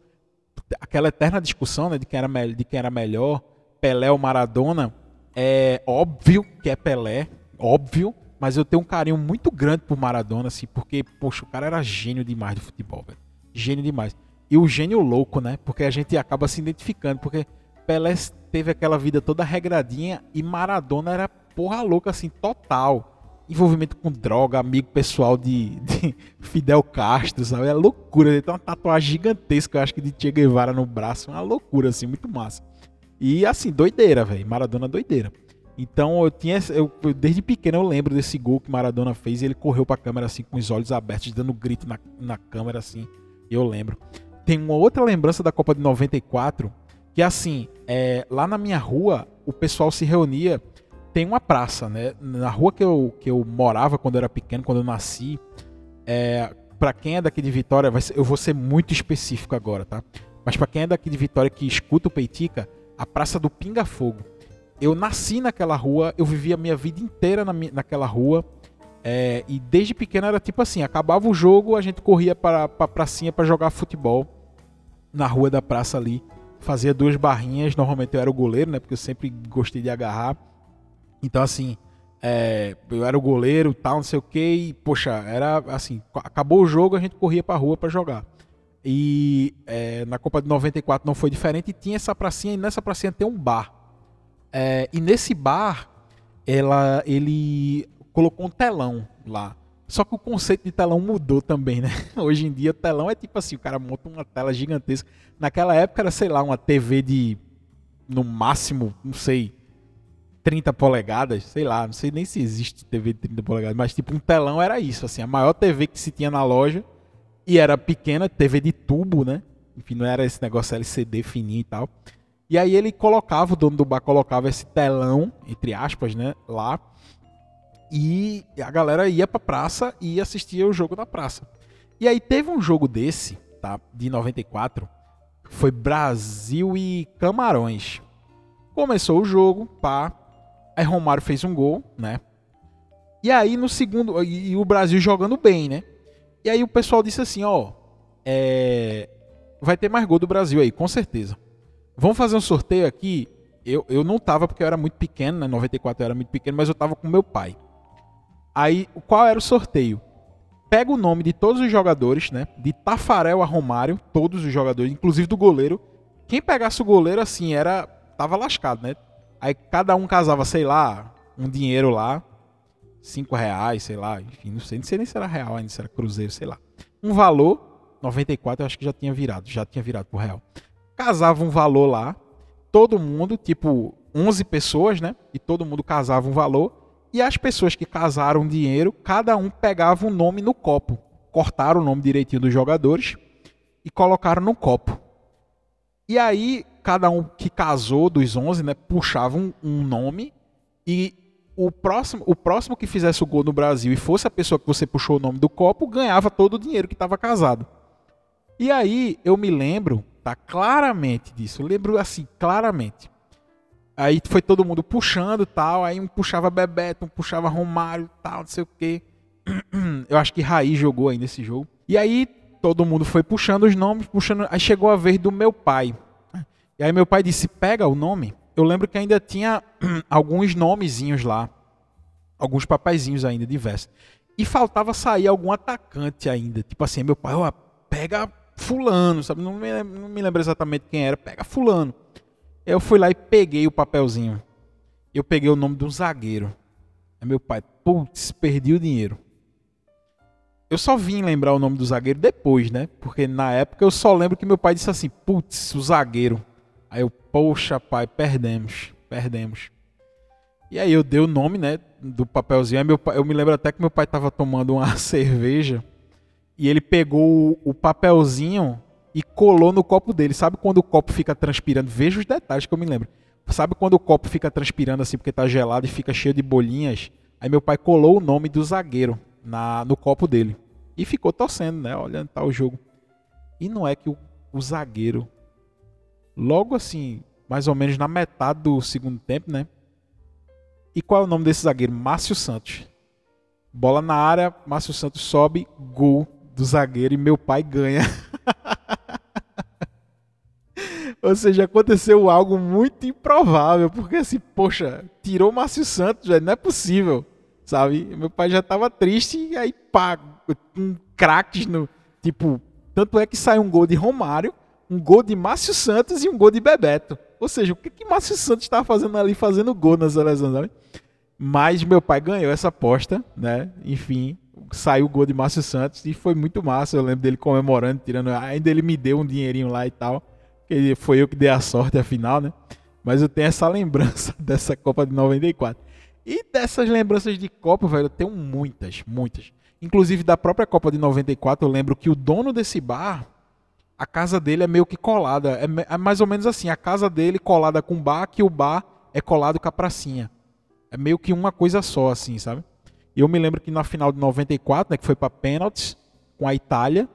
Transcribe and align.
Aquela 0.80 1.08
eterna 1.08 1.40
discussão, 1.40 1.88
né, 1.88 1.98
de 1.98 2.04
quem 2.06 2.18
era, 2.18 2.28
de 2.54 2.64
quem 2.64 2.78
era 2.78 2.90
melhor, 2.90 3.40
Pelé 3.80 4.10
ou 4.10 4.18
Maradona, 4.18 4.92
é 5.34 5.82
óbvio 5.86 6.44
que 6.62 6.68
é 6.68 6.74
Pelé, 6.74 7.28
óbvio 7.58 8.14
mas 8.38 8.56
eu 8.56 8.64
tenho 8.64 8.82
um 8.82 8.84
carinho 8.84 9.16
muito 9.16 9.50
grande 9.50 9.82
por 9.86 9.96
Maradona, 9.96 10.48
assim, 10.48 10.66
porque, 10.66 11.02
poxa, 11.02 11.44
o 11.44 11.48
cara 11.48 11.66
era 11.66 11.82
gênio 11.82 12.24
demais 12.24 12.54
de 12.54 12.60
futebol, 12.60 13.04
velho. 13.06 13.18
Gênio 13.52 13.82
demais. 13.82 14.14
E 14.50 14.56
o 14.56 14.68
gênio 14.68 15.00
louco, 15.00 15.40
né? 15.40 15.58
Porque 15.64 15.84
a 15.84 15.90
gente 15.90 16.16
acaba 16.16 16.46
se 16.46 16.60
identificando, 16.60 17.18
porque 17.18 17.46
Pelé 17.86 18.14
teve 18.52 18.70
aquela 18.70 18.98
vida 18.98 19.20
toda 19.20 19.42
regradinha 19.42 20.22
e 20.34 20.42
Maradona 20.42 21.12
era 21.12 21.28
porra 21.28 21.82
louca, 21.82 22.10
assim, 22.10 22.28
total. 22.28 23.44
Envolvimento 23.48 23.96
com 23.96 24.10
droga, 24.10 24.58
amigo 24.58 24.88
pessoal 24.88 25.36
de, 25.36 25.70
de 25.80 26.14
Fidel 26.40 26.82
Castro, 26.82 27.44
sabe? 27.44 27.66
É 27.66 27.72
loucura. 27.72 28.28
Ele 28.28 28.42
tem 28.42 28.52
uma 28.52 28.58
tatuagem 28.58 29.12
gigantesca, 29.12 29.78
eu 29.78 29.82
acho 29.82 29.94
que 29.94 30.00
de 30.00 30.14
Che 30.16 30.30
Guevara 30.30 30.72
no 30.72 30.84
braço. 30.84 31.30
Uma 31.30 31.40
loucura, 31.40 31.88
assim, 31.88 32.06
muito 32.06 32.28
massa. 32.28 32.62
E 33.18 33.46
assim, 33.46 33.72
doideira, 33.72 34.24
velho. 34.26 34.46
Maradona 34.46 34.86
doideira. 34.86 35.32
Então 35.78 36.24
eu 36.24 36.30
tinha. 36.30 36.58
Eu, 36.70 36.90
desde 37.14 37.42
pequeno 37.42 37.78
eu 37.78 37.82
lembro 37.82 38.14
desse 38.14 38.38
gol 38.38 38.60
que 38.60 38.70
Maradona 38.70 39.14
fez 39.14 39.42
e 39.42 39.44
ele 39.44 39.54
correu 39.54 39.84
pra 39.84 39.96
câmera 39.96 40.26
assim 40.26 40.42
com 40.42 40.56
os 40.56 40.70
olhos 40.70 40.90
abertos, 40.90 41.32
dando 41.32 41.52
grito 41.52 41.86
na, 41.86 41.98
na 42.20 42.38
câmera 42.38 42.78
assim. 42.78 43.06
Eu 43.50 43.64
lembro. 43.64 43.96
tem 44.44 44.58
uma 44.58 44.74
outra 44.74 45.04
lembrança 45.04 45.42
da 45.42 45.52
Copa 45.52 45.74
de 45.74 45.80
94, 45.80 46.72
que 47.14 47.22
assim, 47.22 47.68
é, 47.86 48.26
lá 48.30 48.46
na 48.46 48.58
minha 48.58 48.78
rua, 48.78 49.26
o 49.44 49.52
pessoal 49.52 49.90
se 49.90 50.04
reunia, 50.04 50.60
tem 51.12 51.24
uma 51.24 51.40
praça, 51.40 51.88
né? 51.88 52.14
Na 52.20 52.50
rua 52.50 52.72
que 52.72 52.84
eu, 52.84 53.14
que 53.20 53.30
eu 53.30 53.44
morava 53.44 53.98
quando 53.98 54.16
eu 54.16 54.20
era 54.20 54.28
pequeno, 54.28 54.62
quando 54.64 54.78
eu 54.78 54.84
nasci, 54.84 55.38
é, 56.04 56.54
para 56.78 56.92
quem 56.92 57.16
é 57.16 57.22
daqui 57.22 57.40
de 57.40 57.50
Vitória, 57.50 58.00
ser, 58.00 58.16
eu 58.16 58.24
vou 58.24 58.36
ser 58.36 58.54
muito 58.54 58.92
específico 58.92 59.54
agora, 59.54 59.84
tá? 59.84 60.02
Mas 60.44 60.56
para 60.56 60.66
quem 60.66 60.82
é 60.82 60.86
daqui 60.86 61.10
de 61.10 61.16
Vitória 61.16 61.50
que 61.50 61.66
escuta 61.66 62.08
o 62.08 62.10
Peitica, 62.10 62.68
a 62.96 63.04
Praça 63.04 63.38
do 63.38 63.50
Pinga 63.50 63.84
Fogo. 63.84 64.20
Eu 64.80 64.94
nasci 64.94 65.40
naquela 65.40 65.76
rua, 65.76 66.14
eu 66.18 66.24
vivi 66.24 66.52
a 66.52 66.56
minha 66.56 66.76
vida 66.76 67.00
inteira 67.00 67.44
na, 67.44 67.52
naquela 67.72 68.06
rua. 68.06 68.44
É, 69.02 69.44
e 69.46 69.58
desde 69.58 69.94
pequeno 69.94 70.26
era 70.26 70.40
tipo 70.40 70.60
assim: 70.60 70.82
acabava 70.82 71.28
o 71.28 71.34
jogo, 71.34 71.76
a 71.76 71.80
gente 71.80 72.02
corria 72.02 72.34
para 72.34 72.64
a 72.64 72.88
pracinha 72.88 73.32
para 73.32 73.44
jogar 73.44 73.70
futebol 73.70 74.26
na 75.12 75.26
rua 75.26 75.48
da 75.48 75.62
praça 75.62 75.96
ali. 75.96 76.22
Fazia 76.60 76.92
duas 76.92 77.16
barrinhas. 77.16 77.76
Normalmente 77.76 78.14
eu 78.14 78.20
era 78.20 78.28
o 78.28 78.34
goleiro, 78.34 78.70
né? 78.70 78.80
Porque 78.80 78.94
eu 78.94 78.98
sempre 78.98 79.30
gostei 79.48 79.80
de 79.80 79.88
agarrar. 79.88 80.36
Então, 81.22 81.42
assim, 81.42 81.76
é, 82.20 82.76
eu 82.90 83.04
era 83.04 83.16
o 83.16 83.20
goleiro 83.20 83.72
tal, 83.72 83.96
não 83.96 84.02
sei 84.02 84.18
o 84.18 84.22
que. 84.22 84.40
E, 84.40 84.74
poxa, 84.74 85.10
era 85.10 85.58
assim: 85.68 86.02
acabou 86.14 86.60
o 86.62 86.66
jogo, 86.66 86.96
a 86.96 87.00
gente 87.00 87.14
corria 87.14 87.42
para 87.42 87.54
a 87.54 87.58
rua 87.58 87.76
para 87.76 87.88
jogar. 87.88 88.24
E 88.84 89.54
é, 89.66 90.04
na 90.04 90.18
Copa 90.18 90.42
de 90.42 90.48
94 90.48 91.06
não 91.06 91.14
foi 91.14 91.30
diferente. 91.30 91.70
E 91.70 91.72
tinha 91.72 91.96
essa 91.96 92.14
pracinha, 92.14 92.54
e 92.54 92.56
nessa 92.56 92.82
pracinha 92.82 93.12
tem 93.12 93.26
um 93.26 93.36
bar. 93.36 93.72
É, 94.52 94.88
e 94.92 95.00
nesse 95.00 95.34
bar, 95.34 95.88
ela, 96.46 97.02
ele 97.06 97.88
colocou 98.12 98.46
um 98.46 98.50
telão 98.50 99.06
lá. 99.26 99.56
Só 99.88 100.04
que 100.04 100.14
o 100.14 100.18
conceito 100.18 100.64
de 100.64 100.72
telão 100.72 101.00
mudou 101.00 101.40
também, 101.40 101.80
né? 101.80 101.90
Hoje 102.16 102.46
em 102.46 102.52
dia, 102.52 102.70
o 102.70 102.74
telão 102.74 103.10
é 103.10 103.14
tipo 103.14 103.38
assim: 103.38 103.56
o 103.56 103.58
cara 103.58 103.78
monta 103.78 104.08
uma 104.08 104.24
tela 104.24 104.52
gigantesca. 104.52 105.08
Naquela 105.38 105.74
época 105.74 106.02
era, 106.02 106.10
sei 106.10 106.28
lá, 106.28 106.42
uma 106.42 106.58
TV 106.58 107.02
de, 107.02 107.38
no 108.08 108.24
máximo, 108.24 108.94
não 109.04 109.12
sei, 109.12 109.54
30 110.42 110.72
polegadas, 110.72 111.44
sei 111.44 111.64
lá, 111.64 111.86
não 111.86 111.92
sei 111.92 112.10
nem 112.10 112.24
se 112.24 112.40
existe 112.40 112.84
TV 112.84 113.12
de 113.12 113.18
30 113.20 113.42
polegadas, 113.42 113.76
mas 113.76 113.92
tipo 113.92 114.14
um 114.14 114.18
telão 114.18 114.62
era 114.62 114.78
isso, 114.78 115.04
assim, 115.04 115.20
a 115.20 115.26
maior 115.26 115.52
TV 115.52 115.88
que 115.88 115.98
se 115.98 116.10
tinha 116.10 116.30
na 116.30 116.44
loja 116.44 116.84
e 117.46 117.58
era 117.58 117.76
pequena, 117.76 118.28
TV 118.28 118.60
de 118.60 118.72
tubo, 118.72 119.24
né? 119.24 119.42
Enfim, 119.76 119.94
não 119.94 120.06
era 120.06 120.24
esse 120.24 120.40
negócio 120.40 120.74
LCD 120.74 121.22
fininho 121.22 121.60
e 121.60 121.64
tal. 121.64 121.88
E 122.48 122.56
aí 122.56 122.76
ele 122.76 122.92
colocava, 122.92 123.54
o 123.54 123.56
dono 123.56 123.76
do 123.76 123.84
bar 123.84 124.00
colocava 124.00 124.48
esse 124.48 124.66
telão, 124.66 125.32
entre 125.46 125.74
aspas, 125.74 126.14
né, 126.14 126.34
lá. 126.48 126.78
E 127.90 128.44
a 128.60 128.70
galera 128.70 129.08
ia 129.08 129.26
pra 129.26 129.40
praça 129.40 129.94
e 130.00 130.20
assistia 130.20 130.66
o 130.66 130.72
jogo 130.72 130.94
na 130.94 131.06
praça. 131.06 131.48
E 132.00 132.06
aí 132.06 132.20
teve 132.20 132.50
um 132.50 132.60
jogo 132.60 132.86
desse, 132.86 133.36
tá, 133.60 133.80
de 133.92 134.10
94, 134.10 134.88
foi 135.50 135.70
Brasil 135.70 136.76
e 136.76 137.08
Camarões. 137.18 138.00
Começou 138.74 139.20
o 139.20 139.24
jogo, 139.24 139.66
pá. 139.66 140.12
Aí 140.76 140.84
Romário 140.84 141.22
fez 141.22 141.42
um 141.42 141.54
gol, 141.54 141.82
né? 141.96 142.20
E 143.22 143.30
aí 143.30 143.56
no 143.56 143.68
segundo, 143.68 144.22
e, 144.22 144.54
o 144.54 144.64
Brasil 144.64 145.00
jogando 145.00 145.36
bem, 145.36 145.68
né? 145.68 145.82
E 146.44 146.50
aí 146.50 146.62
o 146.62 146.68
pessoal 146.68 147.02
disse 147.02 147.20
assim, 147.20 147.42
ó, 147.42 147.72
é, 148.24 149.08
vai 149.60 149.76
ter 149.76 149.88
mais 149.88 150.04
gol 150.04 150.18
do 150.18 150.26
Brasil 150.26 150.60
aí, 150.60 150.70
com 150.70 150.86
certeza. 150.86 151.36
Vamos 151.96 152.16
fazer 152.16 152.36
um 152.36 152.40
sorteio 152.40 152.86
aqui. 152.86 153.28
Eu, 153.64 153.84
eu 153.88 154.04
não 154.04 154.18
tava 154.18 154.46
porque 154.46 154.62
eu 154.62 154.66
era 154.66 154.76
muito 154.76 154.94
pequeno, 154.94 155.38
né? 155.38 155.48
94 155.48 156.02
eu 156.02 156.04
era 156.04 156.14
muito 156.14 156.28
pequeno, 156.28 156.56
mas 156.56 156.68
eu 156.68 156.74
tava 156.74 156.94
com 156.94 157.08
meu 157.08 157.22
pai. 157.22 157.56
Aí, 158.54 158.88
qual 159.06 159.26
era 159.26 159.38
o 159.38 159.42
sorteio? 159.42 160.00
Pega 160.70 160.90
o 160.90 160.96
nome 160.96 161.22
de 161.22 161.32
todos 161.32 161.60
os 161.60 161.70
jogadores, 161.70 162.30
né? 162.30 162.46
De 162.58 162.72
Tafarel 162.72 163.42
a 163.42 163.46
Romário, 163.46 164.00
todos 164.12 164.44
os 164.44 164.52
jogadores, 164.52 164.92
inclusive 164.92 165.26
do 165.26 165.36
goleiro. 165.36 165.80
Quem 166.26 166.42
pegasse 166.42 166.80
o 166.82 166.84
goleiro, 166.84 167.20
assim, 167.20 167.54
era. 167.54 167.86
Tava 168.16 168.36
lascado, 168.36 168.82
né? 168.82 168.96
Aí 169.40 169.54
cada 169.54 169.94
um 169.94 170.06
casava, 170.06 170.44
sei 170.44 170.64
lá, 170.64 171.14
um 171.38 171.48
dinheiro 171.48 171.90
lá, 171.90 172.22
cinco 173.02 173.36
reais, 173.36 173.82
sei 173.82 173.96
lá, 173.96 174.20
enfim, 174.20 174.50
não 174.50 174.60
sei, 174.60 174.78
não 174.78 174.84
sei 174.84 174.98
nem 174.98 175.06
se 175.06 175.16
era 175.16 175.26
real 175.26 175.56
ainda, 175.56 175.68
se 175.68 175.80
era 175.80 175.88
cruzeiro, 175.88 176.32
sei 176.32 176.46
lá. 176.46 176.58
Um 177.02 177.12
valor, 177.12 177.98
94 178.02 178.62
eu 178.62 178.66
acho 178.66 178.78
que 178.78 178.84
já 178.84 178.92
tinha 178.92 179.12
virado, 179.12 179.48
já 179.48 179.64
tinha 179.64 179.82
virado 179.82 180.06
pro 180.06 180.18
real. 180.18 180.42
Casava 180.96 181.44
um 181.44 181.50
valor 181.50 181.86
lá, 181.86 182.16
todo 182.72 182.98
mundo, 182.98 183.36
tipo 183.36 183.94
11 184.14 184.44
pessoas, 184.44 185.00
né? 185.00 185.14
E 185.32 185.38
todo 185.38 185.66
mundo 185.66 185.84
casava 185.84 186.28
um 186.28 186.32
valor. 186.32 186.72
E 187.12 187.20
as 187.20 187.36
pessoas 187.36 187.74
que 187.74 187.84
casaram 187.84 188.48
dinheiro, 188.48 188.92
cada 188.92 189.36
um 189.36 189.50
pegava 189.50 190.06
um 190.06 190.10
nome 190.10 190.42
no 190.42 190.54
copo. 190.54 190.98
Cortaram 191.30 191.80
o 191.80 191.84
nome 191.84 192.02
direitinho 192.02 192.40
dos 192.40 192.52
jogadores 192.52 193.16
e 193.84 193.90
colocaram 193.90 194.42
no 194.42 194.54
copo. 194.54 194.98
E 196.08 196.18
aí, 196.18 196.64
cada 196.82 197.10
um 197.10 197.22
que 197.22 197.50
casou 197.50 198.08
dos 198.08 198.36
11, 198.36 198.62
né, 198.62 198.74
puxava 198.74 199.36
um, 199.36 199.52
um 199.62 199.82
nome 199.82 200.32
e 200.86 201.14
o 201.56 201.72
próximo, 201.72 202.22
o 202.26 202.36
próximo 202.36 202.76
que 202.76 202.86
fizesse 202.86 203.22
o 203.22 203.26
gol 203.26 203.42
no 203.42 203.52
Brasil 203.52 203.92
e 203.92 203.96
fosse 203.96 204.26
a 204.26 204.30
pessoa 204.30 204.58
que 204.58 204.66
você 204.66 204.86
puxou 204.86 205.16
o 205.16 205.20
nome 205.20 205.38
do 205.38 205.48
copo, 205.48 205.86
ganhava 205.86 206.30
todo 206.30 206.54
o 206.54 206.58
dinheiro 206.58 206.86
que 206.86 206.94
estava 206.94 207.16
casado. 207.18 207.66
E 208.58 208.70
aí 208.70 209.18
eu 209.24 209.36
me 209.36 209.50
lembro, 209.50 210.04
tá 210.30 210.36
claramente 210.36 211.32
disso, 211.32 211.62
eu 211.62 211.66
lembro 211.66 211.98
assim, 211.98 212.26
claramente. 212.38 213.10
Aí 213.96 214.20
foi 214.26 214.42
todo 214.42 214.64
mundo 214.64 214.82
puxando 214.82 215.46
tal, 215.46 215.84
aí 215.84 215.98
um 215.98 216.06
puxava 216.06 216.50
Bebeto, 216.50 217.04
um 217.04 217.08
puxava 217.08 217.48
Romário, 217.48 218.10
tal, 218.22 218.40
não 218.40 218.46
sei 218.46 218.62
o 218.62 218.66
quê. 218.66 219.02
Eu 220.08 220.18
acho 220.18 220.34
que 220.34 220.42
Raí 220.42 220.74
jogou 220.74 221.08
aí 221.08 221.16
nesse 221.16 221.42
jogo. 221.42 221.66
E 221.88 221.96
aí 221.96 222.26
todo 222.60 222.84
mundo 222.84 223.04
foi 223.04 223.22
puxando 223.22 223.62
os 223.62 223.74
nomes, 223.74 224.06
puxando, 224.06 224.46
aí 224.50 224.60
chegou 224.60 224.90
a 224.90 224.96
vez 224.96 225.16
do 225.16 225.32
meu 225.32 225.52
pai. 225.52 225.94
E 226.78 226.84
aí 226.84 226.92
meu 226.92 227.06
pai 227.06 227.22
disse: 227.22 227.48
"Pega 227.48 227.86
o 227.86 227.94
nome 227.94 228.34
eu 228.56 228.64
lembro 228.64 228.88
que 228.88 228.96
ainda 228.96 229.20
tinha 229.20 229.62
alguns 230.08 230.54
nomezinhos 230.54 231.22
lá, 231.22 231.50
alguns 232.38 232.64
papeizinhos 232.64 233.24
ainda 233.24 233.46
diversos. 233.46 233.90
E 234.38 234.44
faltava 234.46 234.94
sair 234.94 235.26
algum 235.26 235.52
atacante 235.52 236.28
ainda. 236.28 236.62
Tipo 236.62 236.82
assim, 236.82 237.02
meu 237.02 237.14
pai, 237.14 237.34
ó, 237.34 237.50
pega 237.90 238.32
fulano, 238.56 239.22
sabe? 239.22 239.42
Não 239.42 239.52
me, 239.52 239.82
não 239.82 240.08
me 240.08 240.22
lembro 240.22 240.40
exatamente 240.40 240.86
quem 240.90 241.06
era, 241.06 241.16
pega 241.16 241.44
fulano. 241.44 241.94
Eu 242.64 242.80
fui 242.80 242.98
lá 242.98 243.10
e 243.10 243.14
peguei 243.14 243.66
o 243.66 243.70
papelzinho. 243.70 244.42
Eu 245.14 245.22
peguei 245.22 245.48
o 245.48 245.56
nome 245.56 245.76
de 245.76 245.84
um 245.84 245.90
zagueiro. 245.90 246.54
Aí 247.20 247.28
meu 247.28 247.38
pai, 247.38 247.62
putz, 247.84 248.32
perdi 248.32 248.72
o 248.72 248.80
dinheiro. 248.80 249.18
Eu 250.68 250.76
só 250.76 250.96
vim 250.96 251.22
lembrar 251.22 251.52
o 251.52 251.58
nome 251.58 251.78
do 251.78 251.86
zagueiro 251.86 252.18
depois, 252.18 252.70
né? 252.70 252.88
Porque 253.00 253.28
na 253.28 253.52
época 253.52 253.84
eu 253.84 253.90
só 253.90 254.12
lembro 254.12 254.36
que 254.36 254.44
meu 254.44 254.58
pai 254.58 254.74
disse 254.74 254.90
assim, 254.90 255.08
putz, 255.08 255.74
o 255.74 255.80
zagueiro. 255.80 256.44
Aí 256.90 257.02
eu, 257.02 257.10
poxa, 257.10 257.78
pai, 257.78 258.06
perdemos, 258.06 258.92
perdemos. 259.08 259.70
E 260.68 260.80
aí 260.80 260.92
eu 260.92 261.04
dei 261.04 261.20
o 261.20 261.28
nome, 261.28 261.56
né, 261.56 261.78
do 262.02 262.26
papelzinho. 262.26 262.80
Aí 262.80 262.84
meu 262.84 262.98
pai, 262.98 263.16
eu 263.16 263.24
me 263.24 263.32
lembro 263.32 263.54
até 263.54 263.70
que 263.70 263.80
meu 263.80 263.90
pai 263.90 264.04
estava 264.04 264.30
tomando 264.30 264.74
uma 264.74 264.94
cerveja 264.98 265.84
e 266.58 266.68
ele 266.68 266.80
pegou 266.80 267.60
o 267.64 267.74
papelzinho 267.74 268.80
e 269.14 269.22
colou 269.22 269.72
no 269.72 269.84
copo 269.84 270.12
dele. 270.12 270.34
Sabe 270.34 270.56
quando 270.56 270.78
o 270.78 270.82
copo 270.82 271.12
fica 271.12 271.34
transpirando? 271.34 271.90
Veja 271.90 272.18
os 272.18 272.26
detalhes 272.26 272.66
que 272.66 272.72
eu 272.72 272.78
me 272.78 272.86
lembro. 272.86 273.08
Sabe 273.48 273.74
quando 273.74 273.94
o 273.94 273.98
copo 273.98 274.28
fica 274.28 274.50
transpirando 274.50 275.02
assim 275.02 275.16
porque 275.16 275.32
tá 275.32 275.46
gelado 275.46 275.86
e 275.86 275.88
fica 275.88 276.12
cheio 276.12 276.34
de 276.34 276.42
bolinhas? 276.42 277.10
Aí 277.40 277.48
meu 277.48 277.60
pai 277.60 277.78
colou 277.78 278.16
o 278.16 278.20
nome 278.20 278.48
do 278.48 278.62
zagueiro 278.64 279.18
na, 279.44 279.84
no 279.84 279.96
copo 279.96 280.26
dele. 280.26 280.56
E 280.96 281.04
ficou 281.04 281.32
torcendo, 281.32 281.80
né? 281.80 281.96
Olhando 281.96 282.28
tal 282.28 282.50
jogo. 282.50 282.78
E 283.60 283.68
não 283.68 283.86
é 283.86 283.94
que 283.94 284.08
o, 284.08 284.16
o 284.52 284.60
zagueiro 284.60 285.28
logo 286.36 286.74
assim, 286.74 287.22
mais 287.48 287.68
ou 287.68 287.74
menos 287.74 287.96
na 287.96 288.08
metade 288.08 288.60
do 288.62 288.80
segundo 288.80 289.18
tempo, 289.18 289.52
né? 289.52 289.66
E 290.94 291.02
qual 291.02 291.22
é 291.22 291.24
o 291.24 291.28
nome 291.28 291.44
desse 291.44 291.62
zagueiro? 291.62 291.92
Márcio 291.92 292.34
Santos. 292.34 292.86
Bola 293.72 294.00
na 294.00 294.14
área, 294.14 294.54
Márcio 294.66 294.94
Santos 294.94 295.20
sobe, 295.20 295.68
gol 295.78 296.26
do 296.56 296.64
zagueiro 296.64 297.14
e 297.14 297.16
meu 297.16 297.38
pai 297.38 297.62
ganha. 297.62 298.02
Ou 301.22 301.36
seja, 301.36 301.64
aconteceu 301.64 302.28
algo 302.28 302.58
muito 302.58 303.06
improvável, 303.06 303.88
porque 303.90 304.16
assim, 304.16 304.38
poxa, 304.38 305.04
tirou 305.22 305.50
o 305.50 305.52
Márcio 305.52 305.84
Santos, 305.84 306.28
já 306.28 306.40
não 306.40 306.52
é 306.52 306.56
possível, 306.56 307.24
sabe? 307.64 308.04
Meu 308.16 308.30
pai 308.30 308.50
já 308.50 308.58
estava 308.58 308.90
triste 308.90 309.38
e 309.38 309.56
aí 309.56 309.72
pá, 309.72 310.18
um 310.76 310.96
craques 311.16 311.66
no, 311.66 311.88
tipo, 312.22 312.60
tanto 312.94 313.18
é 313.18 313.26
que 313.26 313.36
sai 313.36 313.58
um 313.58 313.70
gol 313.70 313.86
de 313.86 313.94
Romário 313.94 314.52
um 314.90 315.00
gol 315.00 315.22
de 315.22 315.34
Márcio 315.34 315.74
Santos 315.74 316.24
e 316.24 316.28
um 316.28 316.38
gol 316.38 316.50
de 316.50 316.60
Bebeto. 316.60 317.18
Ou 317.38 317.48
seja, 317.48 317.72
o 317.72 317.76
que, 317.76 317.90
que 317.90 318.04
Márcio 318.04 318.36
Santos 318.36 318.64
estava 318.64 318.84
fazendo 318.84 319.16
ali, 319.18 319.34
fazendo 319.34 319.74
gol 319.74 319.96
nas 319.96 320.12
seleção, 320.12 320.52
sabe? 320.52 320.70
Mas 321.38 321.84
meu 321.84 322.00
pai 322.00 322.20
ganhou 322.20 322.50
essa 322.50 322.68
aposta, 322.68 323.22
né? 323.36 323.70
Enfim, 323.84 324.38
saiu 324.72 325.06
o 325.06 325.08
gol 325.08 325.26
de 325.26 325.34
Márcio 325.34 325.62
Santos 325.62 326.04
e 326.04 326.14
foi 326.14 326.34
muito 326.34 326.62
massa. 326.62 326.96
Eu 326.96 327.02
lembro 327.02 327.22
dele 327.22 327.36
comemorando, 327.36 328.02
tirando. 328.04 328.28
Ainda 328.28 328.70
ele 328.70 328.82
me 328.82 328.96
deu 328.96 329.20
um 329.20 329.26
dinheirinho 329.26 329.68
lá 329.68 329.86
e 329.86 329.90
tal. 329.90 330.22
Que 330.66 330.94
foi 330.94 331.18
eu 331.18 331.28
que 331.28 331.36
dei 331.36 331.48
a 331.48 331.60
sorte, 331.60 331.96
afinal, 331.98 332.40
né? 332.40 332.52
Mas 333.04 333.22
eu 333.22 333.28
tenho 333.28 333.46
essa 333.46 333.68
lembrança 333.68 334.34
dessa 334.40 334.76
Copa 334.76 335.06
de 335.06 335.14
94. 335.14 335.82
E 336.24 336.44
dessas 336.52 336.88
lembranças 336.88 337.38
de 337.38 337.48
Copa, 337.48 337.86
velho, 337.86 338.06
eu 338.06 338.10
tenho 338.10 338.30
muitas, 338.30 339.02
muitas. 339.06 339.52
Inclusive 339.80 340.24
da 340.24 340.36
própria 340.36 340.66
Copa 340.66 340.90
de 340.90 340.98
94, 340.98 341.66
eu 341.66 341.70
lembro 341.70 341.94
que 341.94 342.10
o 342.10 342.14
dono 342.14 342.52
desse 342.52 342.80
bar 342.80 343.26
a 343.98 344.04
casa 344.04 344.38
dele 344.38 344.62
é 344.62 344.66
meio 344.66 344.84
que 344.84 344.96
colada. 344.96 345.52
É, 345.52 345.94
é, 345.94 345.96
mais 345.96 346.20
ou 346.20 346.26
menos 346.26 346.46
assim, 346.46 346.68
a 346.68 346.76
casa 346.76 347.08
dele 347.08 347.38
colada 347.38 347.80
com 347.80 347.94
o 347.94 348.00
bar, 348.00 348.26
que 348.26 348.42
o 348.42 348.50
bar 348.50 348.84
é 349.14 349.20
colado 349.20 349.58
com 349.58 349.68
a 349.68 349.72
pracinha. 349.72 350.30
É 350.90 350.96
meio 350.96 351.18
que 351.18 351.32
uma 351.32 351.50
coisa 351.50 351.80
só, 351.82 352.10
assim, 352.10 352.38
sabe? 352.38 352.62
E 353.16 353.20
eu 353.20 353.28
me 353.28 353.38
lembro 353.38 353.60
que 353.60 353.70
na 353.70 353.82
final 353.82 354.12
de 354.12 354.18
94, 354.18 354.92
né, 354.92 354.98
que 354.98 355.06
foi 355.06 355.16
para 355.16 355.30
pênaltis 355.30 355.96
com 356.38 356.46
a 356.46 356.54
Itália, 356.54 357.08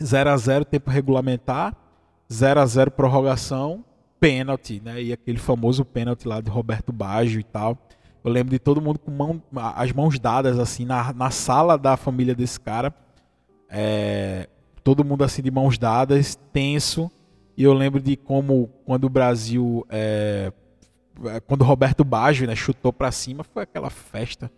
0 0.00 0.30
a 0.30 0.36
0 0.36 0.64
tempo 0.64 0.88
regulamentar, 0.88 1.76
0 2.32 2.60
a 2.60 2.64
0 2.66 2.92
prorrogação, 2.92 3.84
pênalti, 4.20 4.80
né? 4.84 5.02
E 5.02 5.12
aquele 5.12 5.38
famoso 5.38 5.84
pênalti 5.84 6.28
lá 6.28 6.40
de 6.40 6.48
Roberto 6.48 6.92
Baggio 6.92 7.40
e 7.40 7.44
tal. 7.44 7.76
Eu 8.22 8.30
lembro 8.30 8.52
de 8.52 8.58
todo 8.58 8.80
mundo 8.80 8.98
com 9.00 9.10
mão, 9.10 9.42
as 9.74 9.92
mãos 9.92 10.18
dadas 10.18 10.58
assim 10.58 10.84
na, 10.84 11.12
na 11.12 11.30
sala 11.30 11.76
da 11.76 11.96
família 11.96 12.34
desse 12.34 12.60
cara. 12.60 12.94
É, 13.68 14.48
todo 14.84 15.04
mundo 15.04 15.24
assim 15.24 15.42
de 15.42 15.50
mãos 15.50 15.76
dadas, 15.76 16.36
tenso. 16.52 17.10
E 17.56 17.64
eu 17.64 17.72
lembro 17.72 18.00
de 18.00 18.16
como 18.16 18.68
quando 18.84 19.04
o 19.04 19.08
Brasil, 19.08 19.84
é, 19.90 20.52
quando 21.46 21.64
Roberto 21.64 22.04
Baggio 22.04 22.46
né, 22.46 22.54
chutou 22.54 22.92
para 22.92 23.10
cima, 23.10 23.42
foi 23.42 23.64
aquela 23.64 23.90
festa. 23.90 24.50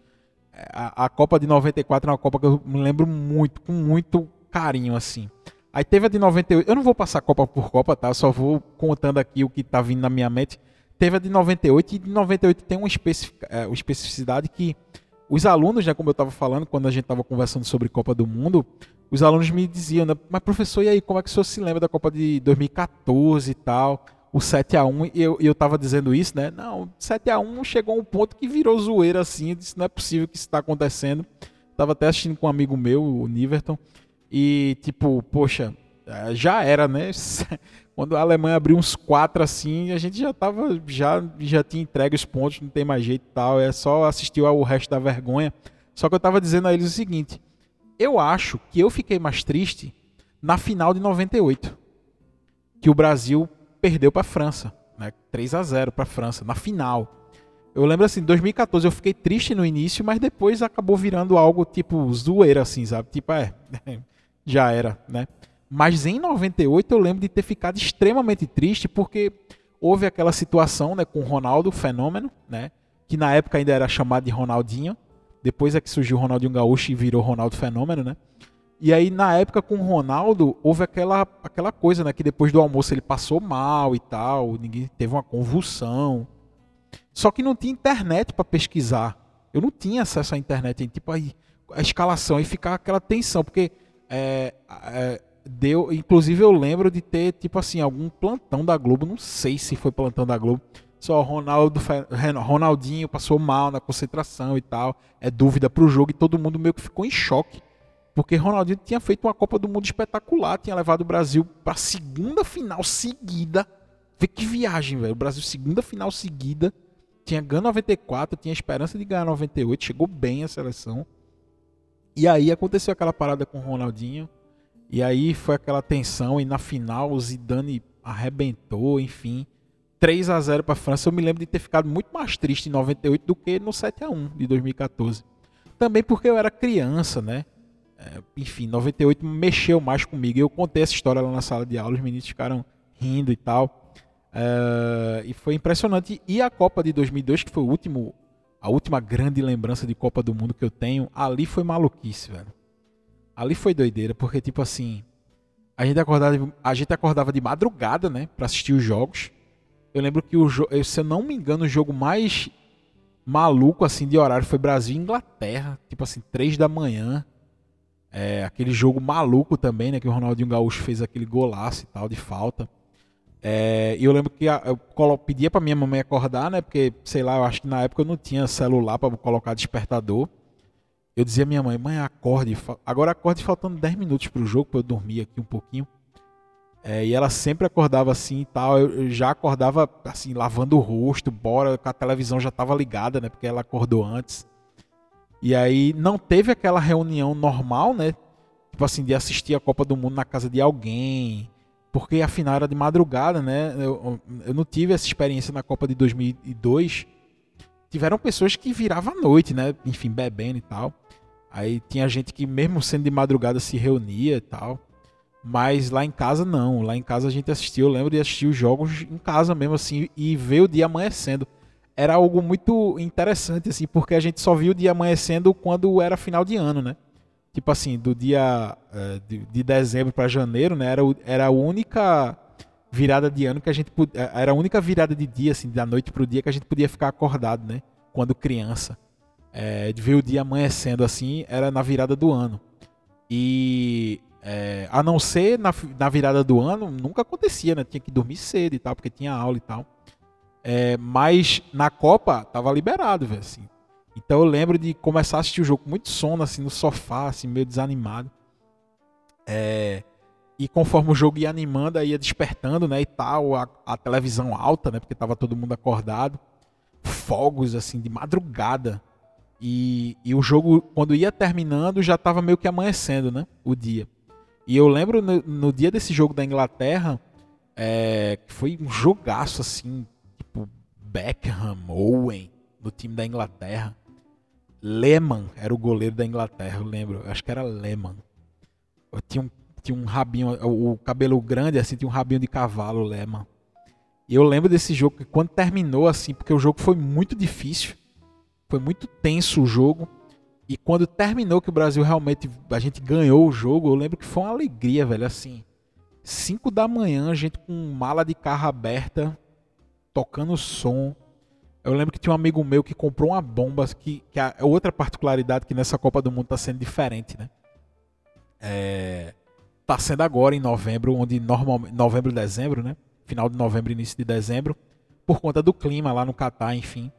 A, 0.73 1.05
a, 1.05 1.09
Copa 1.09 1.39
de 1.39 1.47
94 1.47 2.09
é 2.09 2.13
uma 2.13 2.19
Copa 2.19 2.41
que 2.41 2.47
eu 2.47 2.61
me 2.65 2.81
lembro 2.81 3.07
muito, 3.07 3.61
com 3.61 3.73
muito 3.73 4.29
carinho 4.51 4.97
assim. 4.97 5.31
Aí 5.73 5.85
teve 5.85 6.07
a 6.07 6.09
de 6.09 6.19
98. 6.19 6.69
Eu 6.69 6.75
não 6.75 6.83
vou 6.83 6.95
passar 6.95 7.21
Copa 7.21 7.47
por 7.47 7.71
Copa, 7.71 7.95
tá? 7.95 8.09
Eu 8.09 8.15
só 8.15 8.31
vou 8.31 8.61
contando 8.77 9.19
aqui 9.19 9.45
o 9.45 9.51
que 9.51 9.63
tá 9.63 9.81
vindo 9.81 10.01
na 10.01 10.11
minha 10.11 10.29
mente. 10.29 10.59
Teve 10.99 11.17
a 11.17 11.21
de 11.21 11.29
98 11.29 11.95
e 11.95 11.99
de 11.99 12.11
98 12.11 12.65
tem 12.65 12.77
uma, 12.79 12.89
especific, 12.89 13.39
é, 13.49 13.67
uma 13.67 13.75
especificidade 13.75 14.49
que 14.49 14.77
os 15.31 15.47
alunos, 15.47 15.87
né, 15.87 15.95
como 15.95 16.09
eu 16.09 16.13
estava 16.13 16.31
falando 16.31 16.67
quando 16.67 16.89
a 16.89 16.91
gente 16.91 17.05
estava 17.05 17.23
conversando 17.23 17.65
sobre 17.65 17.89
Copa 17.89 18.15
do 18.15 18.27
Mundo, 18.27 18.67
os 19.11 19.23
alunos 19.23 19.51
me 19.51 19.67
diziam, 19.67 20.05
né, 20.07 20.15
mas 20.29 20.41
professor, 20.41 20.83
e 20.83 20.89
aí, 20.89 21.01
como 21.01 21.19
é 21.19 21.23
que 21.23 21.29
o 21.29 21.33
senhor 21.33 21.45
se 21.45 21.61
lembra 21.61 21.81
da 21.81 21.89
Copa 21.89 22.11
de 22.11 22.41
2014 22.41 23.51
e 23.51 23.55
tal? 23.55 24.05
O 24.33 24.41
7 24.41 24.77
a 24.77 24.85
1 24.85 25.07
e 25.07 25.23
eu, 25.23 25.39
eu 25.41 25.55
tava 25.55 25.79
dizendo 25.79 26.15
isso, 26.15 26.35
né? 26.37 26.51
Não, 26.51 26.93
7 26.99 27.31
a 27.31 27.39
1 27.39 27.65
chegou 27.65 27.99
um 27.99 28.05
ponto 28.05 28.37
que 28.37 28.47
virou 28.47 28.79
zoeira 28.79 29.21
assim, 29.21 29.51
eu 29.51 29.57
disse, 29.57 29.77
não 29.79 29.87
é 29.87 29.89
possível 29.89 30.29
que 30.29 30.37
isso 30.37 30.47
está 30.47 30.59
acontecendo. 30.59 31.25
Tava 31.77 31.93
até 31.93 32.09
assistindo 32.09 32.37
com 32.37 32.47
um 32.47 32.51
amigo 32.51 32.77
meu, 32.77 33.03
o 33.03 33.27
Niverton, 33.27 33.79
e 34.31 34.77
tipo, 34.83 35.23
poxa, 35.23 35.75
é, 36.07 36.35
já 36.35 36.63
era, 36.63 36.89
né? 36.89 37.11
Quando 37.95 38.17
a 38.17 38.21
Alemanha 38.21 38.57
abriu 38.57 38.77
uns 38.77 38.95
quatro 38.95 39.43
assim, 39.43 39.91
a 39.93 39.99
gente 39.99 40.19
já 40.19 40.33
tava, 40.33 40.81
já, 40.87 41.23
já 41.39 41.65
tinha 41.65 41.83
entregue 41.83 42.15
os 42.15 42.25
pontos, 42.25 42.61
não 42.61 42.69
tem 42.69 42.85
mais 42.85 43.03
jeito 43.03 43.23
e 43.23 43.35
tal, 43.35 43.61
é 43.61 43.73
só 43.73 44.05
assistir 44.05 44.45
ao 44.45 44.63
resto 44.63 44.91
da 44.91 44.99
vergonha. 44.99 45.53
Só 45.95 46.09
que 46.09 46.15
eu 46.15 46.21
tava 46.21 46.41
dizendo 46.41 46.69
a 46.69 46.75
eles 46.75 46.87
o 46.87 46.91
seguinte, 46.91 47.41
eu 47.99 48.19
acho 48.21 48.61
que 48.71 48.79
eu 48.79 48.89
fiquei 48.89 49.19
mais 49.19 49.43
triste 49.43 49.93
na 50.41 50.57
final 50.57 50.95
de 50.95 51.01
98, 51.01 51.77
que 52.81 52.89
o 52.89 52.95
Brasil 52.95 53.49
perdeu 53.81 54.11
para 54.13 54.21
a 54.21 54.25
França, 54.25 54.73
né? 54.99 55.13
3 55.31 55.55
a 55.55 55.63
0 55.63 55.93
para 55.93 56.03
a 56.03 56.07
França 56.07 56.45
na 56.45 56.55
final. 56.55 57.15
Eu 57.75 57.85
lembro 57.85 58.05
assim, 58.05 58.23
2014 58.23 58.87
eu 58.87 58.91
fiquei 58.91 59.15
triste 59.15 59.55
no 59.55 59.65
início, 59.65 60.05
mas 60.05 60.19
depois 60.19 60.63
acabou 60.63 60.97
virando 60.97 61.39
algo 61.39 61.65
tipo 61.65 62.13
zoeira 62.13 62.63
assim, 62.63 62.85
sabe? 62.85 63.09
Tipo, 63.11 63.33
é, 63.33 63.55
já 64.45 64.73
era, 64.73 64.99
né? 65.09 65.27
Mas 65.71 66.07
em 66.07 66.19
98 66.19 66.93
eu 66.93 66.99
lembro 66.99 67.21
de 67.21 67.29
ter 67.29 67.43
ficado 67.43 67.77
extremamente 67.77 68.47
triste 68.47 68.89
porque 68.89 69.33
houve 69.81 70.07
aquela 70.07 70.33
situação, 70.33 70.95
né, 70.95 71.05
com 71.05 71.21
o 71.21 71.25
Ronaldo 71.25 71.71
fenômeno, 71.71 72.31
né, 72.49 72.71
que 73.07 73.17
na 73.17 73.35
época 73.35 73.59
ainda 73.59 73.73
era 73.73 73.87
chamado 73.87 74.25
de 74.25 74.31
Ronaldinho, 74.31 74.97
depois 75.43 75.75
é 75.75 75.81
que 75.81 75.89
surgiu 75.89 76.17
o 76.17 76.21
Ronaldinho 76.21 76.51
Gaúcho 76.51 76.91
e 76.91 76.95
virou 76.95 77.23
Ronaldo 77.23 77.57
Fenômeno, 77.57 78.03
né? 78.03 78.17
E 78.81 78.93
aí, 78.93 79.11
na 79.11 79.37
época 79.37 79.61
com 79.61 79.75
o 79.75 79.83
Ronaldo, 79.83 80.57
houve 80.63 80.85
aquela, 80.85 81.27
aquela 81.43 81.73
coisa, 81.73 82.05
né? 82.05 82.13
Que 82.13 82.23
depois 82.23 82.53
do 82.53 82.61
almoço 82.61 82.95
ele 82.95 83.01
passou 83.01 83.41
mal 83.41 83.95
e 83.95 83.99
tal, 83.99 84.57
ninguém 84.61 84.89
teve 84.97 85.13
uma 85.13 85.23
convulsão. 85.23 86.27
Só 87.13 87.31
que 87.31 87.43
não 87.43 87.57
tinha 87.57 87.73
internet 87.73 88.33
para 88.33 88.45
pesquisar. 88.45 89.19
Eu 89.53 89.61
não 89.61 89.71
tinha 89.71 90.03
acesso 90.03 90.35
à 90.35 90.39
internet. 90.39 90.87
Tipo, 90.87 91.11
aí, 91.11 91.33
a 91.73 91.81
escalação, 91.81 92.37
aí 92.37 92.45
ficava 92.45 92.77
aquela 92.77 93.01
tensão, 93.01 93.43
porque 93.43 93.73
é, 94.09 94.55
é, 94.85 95.21
deu. 95.45 95.93
Inclusive, 95.93 96.43
eu 96.43 96.53
lembro 96.53 96.91
de 96.91 97.01
ter, 97.01 97.33
tipo 97.33 97.59
assim, 97.59 97.81
algum 97.81 98.09
plantão 98.09 98.65
da 98.65 98.77
Globo, 98.77 99.05
não 99.05 99.17
sei 99.17 99.59
se 99.59 99.75
foi 99.75 99.91
plantão 99.91 100.25
da 100.25 100.39
Globo 100.39 100.63
só 101.01 101.23
Ronaldo, 101.23 101.81
Ronaldinho 102.41 103.09
passou 103.09 103.39
mal 103.39 103.71
na 103.71 103.81
concentração 103.81 104.57
e 104.57 104.61
tal. 104.61 104.97
É 105.21 105.31
dúvida 105.31 105.71
pro 105.71 105.89
jogo 105.89 106.11
e 106.11 106.15
todo 106.15 106.39
mundo 106.39 106.59
meio 106.59 106.75
que 106.75 106.83
ficou 106.83 107.05
em 107.05 107.11
choque. 107.11 107.61
Porque 108.19 108.35
Ronaldinho 108.35 108.81
tinha 108.85 108.99
feito 108.99 109.29
uma 109.29 109.33
Copa 109.33 109.61
do 109.61 109.69
Mundo 109.69 109.85
espetacular, 109.85 110.59
tinha 110.59 110.75
levado 110.75 111.03
o 111.03 111.05
Brasil 111.05 111.45
para 111.63 111.77
segunda 111.77 112.43
final 112.43 112.83
seguida. 112.83 113.65
Vê 114.19 114.27
que 114.27 114.45
viagem, 114.45 114.99
velho. 114.99 115.13
O 115.13 115.15
Brasil 115.15 115.41
segunda 115.41 115.83
final 115.83 116.11
seguida. 116.11 116.75
Tinha 117.25 117.41
ganho 117.41 117.63
94, 117.63 118.37
tinha 118.37 118.53
esperança 118.53 118.99
de 118.99 119.05
ganhar 119.05 119.25
98, 119.25 119.85
chegou 119.85 120.09
bem 120.09 120.43
a 120.43 120.49
seleção. 120.49 121.07
E 122.17 122.27
aí 122.27 122.51
aconteceu 122.51 122.91
aquela 122.91 123.13
parada 123.13 123.47
com 123.47 123.59
o 123.59 123.63
Ronaldinho. 123.63 124.29
E 124.91 125.01
aí 125.01 125.33
foi 125.33 125.55
aquela 125.55 125.81
tensão 125.81 126.41
e 126.41 126.45
na 126.45 126.59
final 126.59 127.13
o 127.13 127.21
Zidane 127.21 127.81
arrebentou, 128.03 128.99
enfim. 128.99 129.47
3 130.01 130.29
a 130.29 130.41
0 130.41 130.65
para 130.65 130.73
a 130.73 130.77
França, 130.77 131.09
eu 131.09 131.13
me 131.13 131.23
lembro 131.23 131.39
de 131.39 131.47
ter 131.47 131.61
ficado 131.61 131.89
muito 131.89 132.13
mais 132.13 132.37
triste 132.37 132.69
em 132.69 132.73
98 132.73 133.25
do 133.25 133.37
que 133.37 133.61
no 133.61 133.73
7 133.73 134.03
a 134.03 134.11
1 134.11 134.31
de 134.37 134.49
2014. 134.49 135.23
Também 135.79 136.03
porque 136.03 136.29
eu 136.29 136.37
era 136.37 136.51
criança, 136.51 137.23
né? 137.23 137.45
É, 137.99 138.23
enfim, 138.37 138.69
98 138.69 139.27
mexeu 139.27 139.81
mais 139.81 140.05
comigo. 140.05 140.39
Eu 140.39 140.49
contei 140.49 140.83
essa 140.83 140.93
história 140.93 141.21
lá 141.21 141.33
na 141.33 141.43
sala 141.43 141.67
de 141.67 141.77
aula, 141.77 141.97
os 141.97 142.01
meninos 142.01 142.27
ficaram 142.27 142.65
rindo 142.95 143.33
e 143.33 143.37
tal. 143.37 143.93
É, 144.33 145.23
e 145.27 145.35
foi 145.35 145.55
impressionante. 145.55 146.23
E 146.27 146.41
a 146.41 146.49
Copa 146.49 146.83
de 146.83 146.93
2002, 146.93 147.43
que 147.43 147.51
foi 147.51 147.63
o 147.63 147.67
último, 147.67 148.15
a 148.61 148.71
última 148.71 149.01
grande 149.01 149.43
lembrança 149.43 149.87
de 149.87 149.95
Copa 149.95 150.23
do 150.23 150.35
Mundo 150.35 150.55
que 150.55 150.65
eu 150.65 150.71
tenho, 150.71 151.11
ali 151.15 151.45
foi 151.45 151.65
maluquice, 151.65 152.31
velho. 152.31 152.53
Ali 153.35 153.55
foi 153.55 153.75
doideira, 153.75 154.15
porque 154.15 154.41
tipo 154.41 154.63
assim, 154.63 155.03
a 155.77 155.87
gente 155.87 155.99
acordava, 155.99 156.53
a 156.63 156.75
gente 156.75 156.93
acordava 156.93 157.33
de 157.33 157.41
madrugada, 157.41 158.11
né, 158.11 158.29
para 158.37 158.47
assistir 158.47 158.73
os 158.73 158.83
jogos. 158.83 159.31
Eu 159.95 160.03
lembro 160.03 160.23
que 160.23 160.37
o 160.37 160.49
se 160.85 161.01
eu 161.01 161.05
não 161.05 161.23
me 161.23 161.35
engano, 161.35 161.65
o 161.65 161.69
jogo 161.69 161.93
mais 161.93 162.51
maluco 163.25 163.85
assim 163.85 164.07
de 164.07 164.19
horário 164.19 164.47
foi 164.47 164.59
Brasil 164.59 164.97
e 164.97 164.99
Inglaterra, 164.99 165.79
tipo 165.89 166.03
assim, 166.03 166.21
três 166.33 166.57
da 166.57 166.69
manhã. 166.69 167.25
É, 168.11 168.45
aquele 168.45 168.71
jogo 168.71 169.01
maluco 169.01 169.57
também, 169.57 169.93
né, 169.93 170.01
que 170.01 170.09
o 170.09 170.11
Ronaldinho 170.11 170.49
Gaúcho 170.49 170.83
fez 170.83 171.03
aquele 171.03 171.27
golaço 171.27 171.85
e 171.85 171.87
tal 171.87 172.09
de 172.09 172.17
falta. 172.17 172.69
É, 173.43 173.97
e 173.99 174.05
eu 174.05 174.13
lembro 174.13 174.31
que 174.31 174.47
eu 174.47 175.19
pedia 175.19 175.51
para 175.51 175.61
minha 175.61 175.77
mamãe 175.77 176.01
acordar, 176.01 176.51
né, 176.51 176.61
porque 176.61 176.93
sei 177.05 177.23
lá, 177.23 177.37
eu 177.37 177.45
acho 177.45 177.63
que 177.63 177.69
na 177.69 177.83
época 177.83 178.03
eu 178.03 178.07
não 178.07 178.17
tinha 178.17 178.47
celular 178.47 178.99
para 178.99 179.17
colocar 179.17 179.55
despertador. 179.55 180.29
Eu 181.15 181.25
dizia 181.25 181.45
à 181.45 181.47
minha 181.47 181.63
mãe, 181.63 181.77
mãe, 181.77 181.99
acorde, 181.99 182.57
agora 182.87 183.11
acorde 183.11 183.43
faltando 183.43 183.79
10 183.79 183.97
minutos 183.97 184.29
para 184.29 184.41
o 184.41 184.47
jogo 184.47 184.71
para 184.71 184.79
eu 184.79 184.85
dormir 184.85 185.23
aqui 185.23 185.41
um 185.41 185.45
pouquinho. 185.45 185.87
É, 186.83 187.05
e 187.05 187.13
ela 187.13 187.29
sempre 187.29 187.67
acordava 187.67 188.13
assim 188.13 188.41
e 188.41 188.45
tal. 188.47 188.79
Eu, 188.79 189.11
já 189.11 189.31
acordava 189.31 189.91
assim, 190.05 190.33
lavando 190.33 190.77
o 190.77 190.81
rosto, 190.81 191.31
bora, 191.31 191.79
a 191.83 191.93
televisão 191.93 192.39
já 192.39 192.49
estava 192.49 192.75
ligada, 192.75 193.21
né? 193.21 193.29
Porque 193.29 193.47
ela 193.47 193.61
acordou 193.61 194.05
antes. 194.05 194.47
E 195.41 195.55
aí 195.55 195.93
não 195.97 196.19
teve 196.19 196.53
aquela 196.53 196.81
reunião 196.81 197.35
normal, 197.35 197.95
né? 197.95 198.13
Tipo 198.73 198.85
assim, 198.85 199.05
de 199.05 199.15
assistir 199.15 199.55
a 199.55 199.61
Copa 199.61 199.85
do 199.85 199.97
Mundo 199.97 200.15
na 200.15 200.25
casa 200.25 200.49
de 200.49 200.61
alguém. 200.61 201.49
Porque 201.93 202.21
afinal 202.23 202.55
era 202.57 202.69
de 202.69 202.75
madrugada, 202.75 203.41
né? 203.41 203.75
Eu, 203.79 204.21
eu 204.45 204.55
não 204.55 204.65
tive 204.65 204.93
essa 204.93 205.07
experiência 205.07 205.53
na 205.53 205.63
Copa 205.63 205.87
de 205.87 205.95
2002. 205.95 207.07
Tiveram 207.91 208.19
pessoas 208.19 208.57
que 208.57 208.73
viravam 208.73 209.15
à 209.15 209.21
noite, 209.21 209.55
né? 209.55 209.75
Enfim, 209.87 210.11
bebendo 210.11 210.59
e 210.59 210.61
tal. 210.61 210.93
Aí 211.51 211.81
tinha 211.89 212.09
gente 212.09 212.33
que, 212.33 212.47
mesmo 212.47 212.83
sendo 212.83 213.05
de 213.05 213.11
madrugada, 213.11 213.59
se 213.59 213.77
reunia 213.77 214.37
e 214.37 214.41
tal. 214.41 214.79
Mas 215.43 215.91
lá 215.91 216.05
em 216.05 216.11
casa 216.11 216.45
não. 216.45 216.83
Lá 216.83 216.97
em 216.97 217.03
casa 217.03 217.29
a 217.29 217.31
gente 217.31 217.51
assistiu, 217.51 217.87
eu 217.87 217.93
lembro 217.93 218.11
de 218.11 218.21
assistir 218.21 218.47
os 218.47 218.57
jogos 218.57 219.03
em 219.03 219.19
casa 219.19 219.55
mesmo 219.55 219.75
assim 219.75 220.09
e 220.17 220.37
ver 220.37 220.61
o 220.61 220.69
dia 220.69 220.87
amanhecendo. 220.87 221.47
Era 221.99 222.15
algo 222.15 222.41
muito 222.41 222.97
interessante 223.01 223.71
assim, 223.71 223.85
porque 223.85 224.15
a 224.15 224.21
gente 224.21 224.41
só 224.41 224.55
viu 224.55 224.71
o 224.71 224.75
dia 224.75 224.93
amanhecendo 224.93 225.53
quando 225.53 226.01
era 226.01 226.17
final 226.17 226.45
de 226.45 226.55
ano, 226.55 226.81
né? 226.81 226.95
Tipo 227.53 227.73
assim, 227.73 227.99
do 227.99 228.15
dia 228.15 228.79
uh, 228.93 229.21
de, 229.27 229.39
de, 229.39 229.63
dezembro 229.65 230.13
para 230.13 230.29
janeiro, 230.29 230.77
né? 230.77 230.87
Era, 230.93 231.03
era 231.27 231.47
a 231.47 231.51
única 231.51 232.39
virada 232.89 233.29
de 233.29 233.47
ano 233.47 233.61
que 233.61 233.69
a 233.69 233.73
gente 233.73 233.91
eh, 234.15 234.31
era 234.33 234.53
a 234.53 234.55
única 234.55 234.81
virada 234.81 235.13
de 235.13 235.27
dia 235.27 235.51
assim, 235.51 235.69
da 235.69 235.85
noite 235.85 236.13
pro 236.13 236.25
dia 236.25 236.41
que 236.41 236.49
a 236.49 236.53
gente 236.53 236.67
podia 236.67 236.89
ficar 236.89 237.09
acordado, 237.09 237.67
né? 237.67 237.83
Quando 238.13 238.33
criança. 238.33 238.97
É, 239.53 239.93
de 239.93 240.01
ver 240.01 240.15
o 240.15 240.23
dia 240.23 240.43
amanhecendo 240.43 241.03
assim, 241.03 241.45
era 241.49 241.69
na 241.69 241.83
virada 241.83 242.15
do 242.15 242.31
ano. 242.31 242.61
E 243.29 244.21
é, 244.41 244.89
a 244.93 245.03
não 245.03 245.19
ser 245.19 245.59
na, 245.59 245.75
na 245.99 246.09
virada 246.09 246.45
do 246.45 246.61
ano, 246.61 246.93
nunca 246.93 247.23
acontecia, 247.23 247.75
né? 247.75 247.83
Tinha 247.83 248.01
que 248.01 248.13
dormir 248.13 248.37
cedo 248.37 248.75
e 248.75 248.79
tal, 248.79 248.95
porque 248.95 249.11
tinha 249.11 249.33
aula 249.33 249.57
e 249.57 249.61
tal. 249.61 249.85
É, 250.63 250.97
mas 250.97 251.63
na 251.73 251.91
Copa 251.91 252.45
tava 252.45 252.73
liberado, 252.73 253.27
velho, 253.27 253.41
assim. 253.41 253.69
Então 254.17 254.41
eu 254.41 254.45
lembro 254.45 254.77
de 254.77 254.95
começar 254.95 255.37
a 255.37 255.41
assistir 255.41 255.61
o 255.61 255.65
jogo 255.65 255.85
com 255.85 255.91
muito 255.91 256.09
sono, 256.09 256.43
assim, 256.43 256.63
no 256.63 256.71
sofá, 256.71 257.29
assim, 257.29 257.47
meio 257.47 257.65
desanimado. 257.65 258.31
É, 259.47 260.03
e 260.59 260.67
conforme 260.67 261.13
o 261.13 261.15
jogo 261.15 261.39
ia 261.39 261.49
animando, 261.49 262.03
ia 262.03 262.19
despertando, 262.19 262.89
né, 262.89 263.01
e 263.01 263.07
tal, 263.07 263.55
a, 263.55 263.69
a 263.87 263.97
televisão 263.97 264.55
alta, 264.55 264.91
né, 264.91 264.99
porque 264.99 265.15
tava 265.15 265.37
todo 265.37 265.57
mundo 265.57 265.73
acordado, 265.73 266.39
fogos 267.03 267.77
assim 267.77 268.01
de 268.01 268.09
madrugada. 268.09 269.01
E, 269.61 270.17
e 270.25 270.35
o 270.35 270.43
jogo, 270.43 270.81
quando 270.81 271.15
ia 271.15 271.31
terminando, 271.31 272.03
já 272.03 272.19
tava 272.19 272.43
meio 272.43 272.59
que 272.59 272.67
amanhecendo, 272.67 273.31
né, 273.31 273.47
o 273.65 273.77
dia. 273.77 274.09
E 274.67 274.77
eu 274.77 274.89
lembro 274.89 275.23
no, 275.23 275.41
no 275.43 275.73
dia 275.73 275.91
desse 275.91 276.13
jogo 276.13 276.35
da 276.35 276.45
Inglaterra, 276.45 277.21
é, 277.77 278.39
que 278.45 278.53
foi 278.53 278.77
um 278.81 278.91
jogaço 278.91 279.61
assim, 279.61 280.05
Beckham, 281.11 281.79
Owen, 281.89 282.51
no 282.83 282.91
time 282.91 283.15
da 283.15 283.25
Inglaterra. 283.25 283.97
Lehmann 284.81 285.51
era 285.57 285.75
o 285.75 285.79
goleiro 285.79 286.15
da 286.15 286.25
Inglaterra, 286.25 286.79
eu 286.79 286.85
lembro. 286.85 287.23
Eu 287.25 287.31
acho 287.31 287.43
que 287.43 287.51
era 287.51 287.63
Lehmann. 287.63 288.17
Eu 289.13 289.21
tinha 289.21 289.43
um 289.43 289.51
tinha 289.83 289.99
um 289.99 290.05
rabinho, 290.05 290.53
o 290.63 290.99
cabelo 290.99 291.41
grande, 291.41 291.79
assim, 291.79 291.97
tinha 291.97 292.09
um 292.09 292.13
rabinho 292.13 292.41
de 292.41 292.47
cavalo, 292.47 293.03
Lema. 293.03 293.47
E 294.29 294.35
eu 294.35 294.43
lembro 294.43 294.69
desse 294.69 294.93
jogo 294.93 295.17
que 295.17 295.25
quando 295.25 295.49
terminou, 295.49 296.07
assim, 296.07 296.35
porque 296.35 296.53
o 296.53 296.59
jogo 296.59 296.81
foi 296.81 296.95
muito 296.95 297.35
difícil, 297.35 297.95
foi 298.69 298.79
muito 298.79 299.07
tenso 299.07 299.63
o 299.63 299.67
jogo. 299.67 300.07
E 300.69 300.77
quando 300.77 301.07
terminou, 301.07 301.63
que 301.63 301.71
o 301.71 301.73
Brasil 301.73 302.03
realmente, 302.03 302.51
a 302.71 302.79
gente 302.79 303.01
ganhou 303.01 303.49
o 303.49 303.53
jogo, 303.53 303.89
eu 303.89 303.95
lembro 303.95 304.19
que 304.19 304.25
foi 304.25 304.43
uma 304.43 304.53
alegria, 304.53 305.07
velho, 305.07 305.25
assim. 305.25 305.65
5 306.23 306.71
da 306.71 306.87
manhã, 306.87 307.31
a 307.31 307.35
gente 307.35 307.59
com 307.59 307.73
mala 307.95 308.23
de 308.23 308.35
carro 308.35 308.69
aberta, 308.69 309.39
tocando 310.19 310.57
som. 310.57 311.15
Eu 311.85 311.95
lembro 311.95 312.13
que 312.13 312.19
tinha 312.19 312.33
um 312.33 312.35
amigo 312.35 312.63
meu 312.65 312.83
que 312.83 312.93
comprou 312.93 313.31
uma 313.31 313.41
bomba, 313.41 313.87
que, 313.87 314.23
que 314.33 314.41
a 314.41 314.55
outra 314.63 314.91
particularidade 314.91 315.65
que 315.65 315.75
nessa 315.75 315.97
Copa 315.97 316.21
do 316.21 316.31
Mundo 316.31 316.45
está 316.45 316.57
sendo 316.57 316.79
diferente, 316.79 317.39
né? 317.39 317.49
É, 318.61 319.35
Está 319.81 319.97
sendo 319.97 320.21
agora 320.21 320.55
em 320.55 320.61
novembro, 320.61 321.15
onde 321.15 321.41
normalmente 321.41 321.95
novembro, 321.95 322.31
dezembro, 322.31 322.83
né? 322.83 322.95
Final 323.25 323.49
de 323.49 323.57
novembro, 323.57 323.93
início 323.93 324.19
de 324.19 324.25
dezembro, 324.25 324.77
por 325.25 325.41
conta 325.41 325.63
do 325.63 325.73
clima 325.73 326.13
lá 326.13 326.27
no 326.27 326.35
Catar, 326.35 326.75
enfim. 326.75 327.11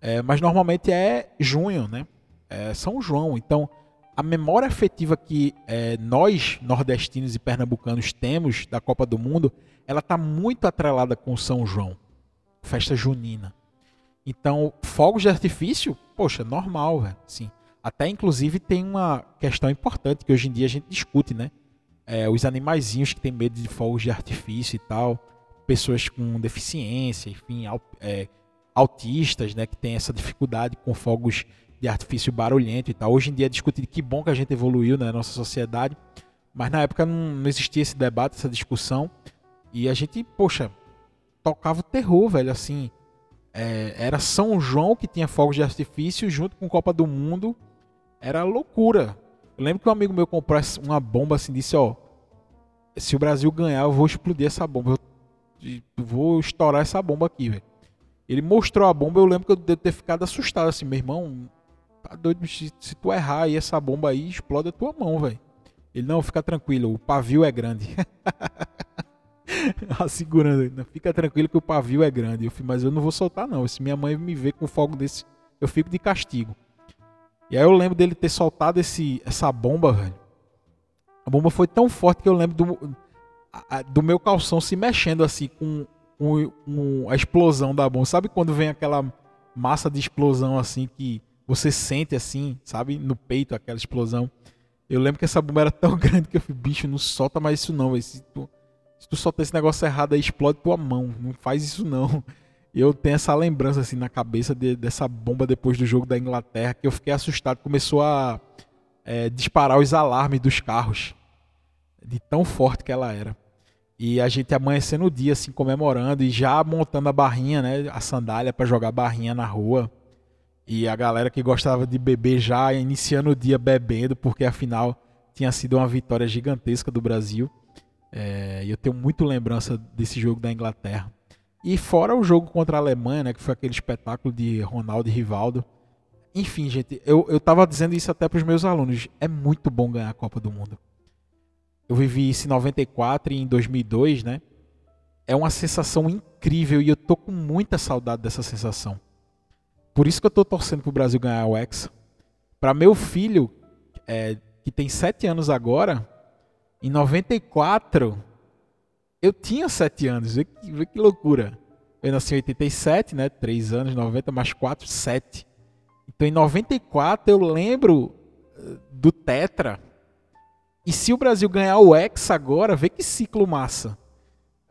É, 0.00 0.20
mas 0.22 0.40
normalmente 0.40 0.90
é 0.90 1.30
junho, 1.38 1.86
né? 1.86 2.06
É 2.50 2.74
São 2.74 3.00
João. 3.00 3.36
Então, 3.36 3.68
a 4.16 4.22
memória 4.22 4.66
afetiva 4.66 5.16
que 5.16 5.54
é, 5.66 5.96
nós, 5.98 6.58
nordestinos 6.60 7.36
e 7.36 7.38
pernambucanos, 7.38 8.12
temos 8.12 8.66
da 8.66 8.80
Copa 8.80 9.06
do 9.06 9.16
Mundo, 9.16 9.52
ela 9.86 10.00
está 10.00 10.18
muito 10.18 10.66
atrelada 10.66 11.14
com 11.14 11.36
São 11.36 11.64
João, 11.64 11.96
festa 12.62 12.94
junina. 12.94 13.54
Então, 14.26 14.72
fogos 14.82 15.22
de 15.22 15.28
artifício, 15.28 15.96
poxa, 16.16 16.44
normal, 16.44 17.00
velho. 17.00 17.16
Sim. 17.26 17.50
Até 17.82 18.08
inclusive 18.08 18.58
tem 18.58 18.84
uma 18.84 19.24
questão 19.40 19.70
importante 19.70 20.24
que 20.24 20.32
hoje 20.32 20.48
em 20.48 20.52
dia 20.52 20.66
a 20.66 20.68
gente 20.68 20.86
discute, 20.88 21.32
né? 21.32 21.50
é, 22.08 22.26
os 22.26 22.46
animaizinhos 22.46 23.12
que 23.12 23.20
têm 23.20 23.30
medo 23.30 23.60
de 23.60 23.68
fogos 23.68 24.00
de 24.00 24.10
artifício 24.10 24.76
e 24.76 24.78
tal, 24.78 25.22
pessoas 25.66 26.08
com 26.08 26.40
deficiência, 26.40 27.28
enfim, 27.28 27.66
é, 28.00 28.26
autistas, 28.74 29.54
né, 29.54 29.66
que 29.66 29.76
têm 29.76 29.94
essa 29.94 30.10
dificuldade 30.10 30.74
com 30.82 30.94
fogos 30.94 31.44
de 31.78 31.86
artifício 31.86 32.32
barulhento 32.32 32.90
e 32.90 32.94
tal. 32.94 33.12
Hoje 33.12 33.30
em 33.30 33.34
dia 33.34 33.44
é 33.44 33.48
discutido 33.48 33.86
que 33.86 34.00
bom 34.00 34.24
que 34.24 34.30
a 34.30 34.34
gente 34.34 34.50
evoluiu 34.50 34.96
né, 34.96 35.04
na 35.04 35.12
nossa 35.12 35.32
sociedade, 35.32 35.94
mas 36.54 36.70
na 36.70 36.80
época 36.80 37.04
não, 37.04 37.34
não 37.34 37.46
existia 37.46 37.82
esse 37.82 37.94
debate, 37.94 38.36
essa 38.36 38.48
discussão, 38.48 39.10
e 39.70 39.86
a 39.86 39.92
gente, 39.92 40.24
poxa, 40.24 40.70
tocava 41.54 41.80
o 41.80 41.82
terror, 41.82 42.28
velho, 42.28 42.50
assim. 42.50 42.90
É, 43.52 43.94
era 43.96 44.18
São 44.18 44.60
João 44.60 44.94
que 44.94 45.06
tinha 45.06 45.26
fogos 45.26 45.56
de 45.56 45.62
artifício 45.62 46.28
junto 46.30 46.56
com 46.56 46.68
Copa 46.68 46.92
do 46.92 47.06
Mundo. 47.06 47.56
Era 48.20 48.42
loucura. 48.42 49.16
Eu 49.56 49.64
lembro 49.64 49.82
que 49.82 49.88
um 49.88 49.92
amigo 49.92 50.12
meu 50.12 50.26
comprou 50.26 50.60
uma 50.84 51.00
bomba 51.00 51.36
assim, 51.36 51.52
disse, 51.52 51.76
ó, 51.76 51.96
se 52.96 53.16
o 53.16 53.18
Brasil 53.18 53.50
ganhar, 53.50 53.82
eu 53.82 53.92
vou 53.92 54.06
explodir 54.06 54.46
essa 54.46 54.66
bomba. 54.66 54.96
Eu 55.60 56.04
vou 56.04 56.38
estourar 56.38 56.82
essa 56.82 57.00
bomba 57.02 57.26
aqui, 57.26 57.48
velho. 57.48 57.62
Ele 58.28 58.42
mostrou 58.42 58.86
a 58.86 58.94
bomba, 58.94 59.20
eu 59.20 59.24
lembro 59.24 59.46
que 59.46 59.52
eu 59.52 59.56
devo 59.56 59.80
ter 59.80 59.92
ficado 59.92 60.22
assustado 60.22 60.68
assim, 60.68 60.84
meu 60.84 60.98
irmão, 60.98 61.48
tá 62.02 62.14
doido, 62.14 62.46
se, 62.46 62.70
se 62.78 62.94
tu 62.94 63.12
errar 63.12 63.44
aí 63.44 63.56
essa 63.56 63.80
bomba 63.80 64.10
aí, 64.10 64.28
explode 64.28 64.68
a 64.68 64.72
tua 64.72 64.92
mão, 64.92 65.18
velho. 65.18 65.40
Ele, 65.94 66.06
não, 66.06 66.22
fica 66.22 66.42
tranquilo, 66.42 66.92
o 66.92 66.98
pavio 66.98 67.42
é 67.42 67.50
grande. 67.50 67.96
Assegurando, 69.98 70.84
fica 70.92 71.12
tranquilo 71.12 71.48
que 71.48 71.56
o 71.56 71.62
pavio 71.62 72.02
é 72.02 72.10
grande. 72.10 72.44
Eu 72.44 72.50
falei, 72.50 72.66
mas 72.66 72.84
eu 72.84 72.90
não 72.90 73.02
vou 73.02 73.12
soltar 73.12 73.46
não, 73.46 73.66
se 73.66 73.82
minha 73.82 73.96
mãe 73.96 74.16
me 74.16 74.34
ver 74.34 74.52
com 74.52 74.66
fogo 74.66 74.96
desse, 74.96 75.24
eu 75.60 75.68
fico 75.68 75.90
de 75.90 75.98
castigo. 75.98 76.54
E 77.50 77.56
aí 77.56 77.62
eu 77.62 77.72
lembro 77.72 77.94
dele 77.94 78.14
ter 78.14 78.28
soltado 78.28 78.78
esse, 78.78 79.22
essa 79.24 79.50
bomba, 79.50 79.92
velho. 79.92 80.14
A 81.24 81.30
bomba 81.30 81.50
foi 81.50 81.66
tão 81.66 81.88
forte 81.88 82.22
que 82.22 82.28
eu 82.28 82.34
lembro 82.34 82.56
do, 82.56 82.96
do 83.90 84.02
meu 84.02 84.18
calção 84.18 84.60
se 84.60 84.76
mexendo 84.76 85.24
assim 85.24 85.48
com, 85.48 85.86
com, 86.18 86.50
com, 86.64 87.10
a 87.10 87.16
explosão 87.16 87.74
da 87.74 87.88
bomba. 87.88 88.06
Sabe 88.06 88.28
quando 88.28 88.52
vem 88.52 88.68
aquela 88.68 89.04
massa 89.54 89.90
de 89.90 89.98
explosão 89.98 90.58
assim 90.58 90.88
que 90.96 91.22
você 91.46 91.72
sente 91.72 92.14
assim, 92.14 92.58
sabe, 92.64 92.98
no 92.98 93.16
peito 93.16 93.54
aquela 93.54 93.78
explosão? 93.78 94.30
Eu 94.88 95.00
lembro 95.00 95.18
que 95.18 95.24
essa 95.24 95.40
bomba 95.40 95.62
era 95.62 95.70
tão 95.70 95.96
grande 96.00 96.28
que 96.28 96.36
eu 96.36 96.40
falei, 96.40 96.60
bicho, 96.60 96.86
não 96.86 96.98
solta 96.98 97.40
mais 97.40 97.60
isso 97.60 97.72
não, 97.72 97.90
velho. 97.90 98.02
Se 98.02 98.22
tu, 98.34 98.48
se 98.98 99.08
tu 99.08 99.16
soltar 99.16 99.44
esse 99.44 99.54
negócio 99.54 99.86
errado 99.86 100.14
aí, 100.14 100.20
explode 100.20 100.58
tua 100.58 100.76
mão. 100.76 101.14
Não 101.20 101.32
faz 101.32 101.62
isso 101.64 101.84
não 101.84 102.22
eu 102.74 102.94
tenho 102.94 103.16
essa 103.16 103.34
lembrança 103.34 103.80
assim 103.80 103.96
na 103.96 104.08
cabeça 104.08 104.54
de, 104.54 104.76
dessa 104.76 105.08
bomba 105.08 105.46
depois 105.46 105.76
do 105.76 105.86
jogo 105.86 106.06
da 106.06 106.18
Inglaterra 106.18 106.74
que 106.74 106.86
eu 106.86 106.92
fiquei 106.92 107.12
assustado. 107.12 107.58
Começou 107.58 108.02
a 108.02 108.40
é, 109.04 109.28
disparar 109.28 109.78
os 109.78 109.94
alarmes 109.94 110.40
dos 110.40 110.60
carros 110.60 111.14
de 112.04 112.20
tão 112.20 112.44
forte 112.44 112.84
que 112.84 112.92
ela 112.92 113.12
era. 113.12 113.36
E 113.98 114.20
a 114.20 114.28
gente 114.28 114.54
amanhecendo 114.54 115.06
o 115.06 115.10
dia 115.10 115.32
assim 115.32 115.50
comemorando 115.50 116.22
e 116.22 116.30
já 116.30 116.62
montando 116.62 117.08
a 117.08 117.12
barrinha, 117.12 117.60
né, 117.60 117.88
a 117.90 118.00
sandália 118.00 118.52
para 118.52 118.64
jogar 118.64 118.92
barrinha 118.92 119.34
na 119.34 119.44
rua. 119.44 119.90
E 120.66 120.86
a 120.86 120.94
galera 120.94 121.30
que 121.30 121.42
gostava 121.42 121.86
de 121.86 121.98
beber 121.98 122.38
já 122.38 122.72
iniciando 122.72 123.30
o 123.30 123.36
dia 123.36 123.58
bebendo, 123.58 124.14
porque 124.14 124.44
afinal 124.44 124.96
tinha 125.34 125.50
sido 125.50 125.78
uma 125.78 125.88
vitória 125.88 126.28
gigantesca 126.28 126.90
do 126.90 127.00
Brasil. 127.00 127.50
É, 128.10 128.64
eu 128.66 128.76
tenho 128.76 128.94
muito 128.94 129.24
lembrança 129.24 129.76
desse 129.94 130.20
jogo 130.20 130.40
da 130.40 130.50
Inglaterra. 130.50 131.12
E 131.64 131.76
fora 131.76 132.14
o 132.14 132.22
jogo 132.22 132.50
contra 132.50 132.76
a 132.76 132.80
Alemanha, 132.80 133.24
né, 133.24 133.32
que 133.32 133.42
foi 133.42 133.52
aquele 133.52 133.72
espetáculo 133.72 134.32
de 134.32 134.60
Ronaldo 134.60 135.08
e 135.08 135.12
Rivaldo. 135.12 135.64
Enfim, 136.34 136.70
gente, 136.70 137.02
eu, 137.04 137.26
eu 137.28 137.40
tava 137.40 137.66
dizendo 137.66 137.94
isso 137.94 138.10
até 138.10 138.28
para 138.28 138.36
os 138.36 138.42
meus 138.42 138.64
alunos. 138.64 139.08
É 139.20 139.26
muito 139.26 139.70
bom 139.70 139.90
ganhar 139.90 140.10
a 140.10 140.14
Copa 140.14 140.38
do 140.38 140.50
Mundo. 140.50 140.78
Eu 141.88 141.96
vivi 141.96 142.28
isso 142.28 142.46
em 142.46 142.50
94 142.50 143.32
e 143.32 143.38
em 143.38 143.46
2002, 143.46 144.22
né? 144.22 144.40
É 145.26 145.34
uma 145.34 145.50
sensação 145.50 146.08
incrível 146.08 146.80
e 146.80 146.88
eu 146.88 146.96
tô 146.96 147.16
com 147.16 147.32
muita 147.32 147.76
saudade 147.76 148.22
dessa 148.22 148.42
sensação. 148.42 149.00
Por 149.94 150.06
isso 150.06 150.20
que 150.20 150.26
eu 150.26 150.30
tô 150.30 150.44
torcendo 150.44 150.82
pro 150.82 150.92
Brasil 150.92 151.18
ganhar 151.18 151.44
o 151.46 151.56
Hexa. 151.56 151.90
Para 152.60 152.72
meu 152.72 152.94
filho, 152.94 153.50
é, 154.06 154.36
que 154.64 154.70
tem 154.70 154.88
7 154.88 155.26
anos 155.26 155.50
agora, 155.50 156.08
em 156.82 156.90
94 156.90 158.22
eu 159.20 159.32
tinha 159.32 159.68
7 159.68 160.06
anos, 160.06 160.36
vê 160.36 160.44
que, 160.44 160.70
vê 160.70 160.86
que 160.86 160.98
loucura. 160.98 161.58
Eu 162.02 162.12
nasci 162.12 162.34
em 162.34 162.36
87, 162.36 163.16
né? 163.16 163.28
3 163.28 163.72
anos, 163.72 163.94
90 163.94 164.30
mais 164.30 164.52
4, 164.52 164.86
7. 164.86 165.46
Então 166.08 166.26
em 166.26 166.30
94 166.30 167.30
eu 167.32 167.38
lembro 167.38 168.14
eh, 168.56 168.76
do 168.92 169.10
Tetra. 169.10 169.80
E 170.86 170.92
se 170.92 171.12
o 171.12 171.16
Brasil 171.16 171.48
ganhar 171.48 171.78
o 171.78 171.94
Hexa 171.94 172.34
agora, 172.34 172.76
vê 172.76 172.88
que 172.88 173.02
ciclo 173.02 173.46
massa. 173.46 173.98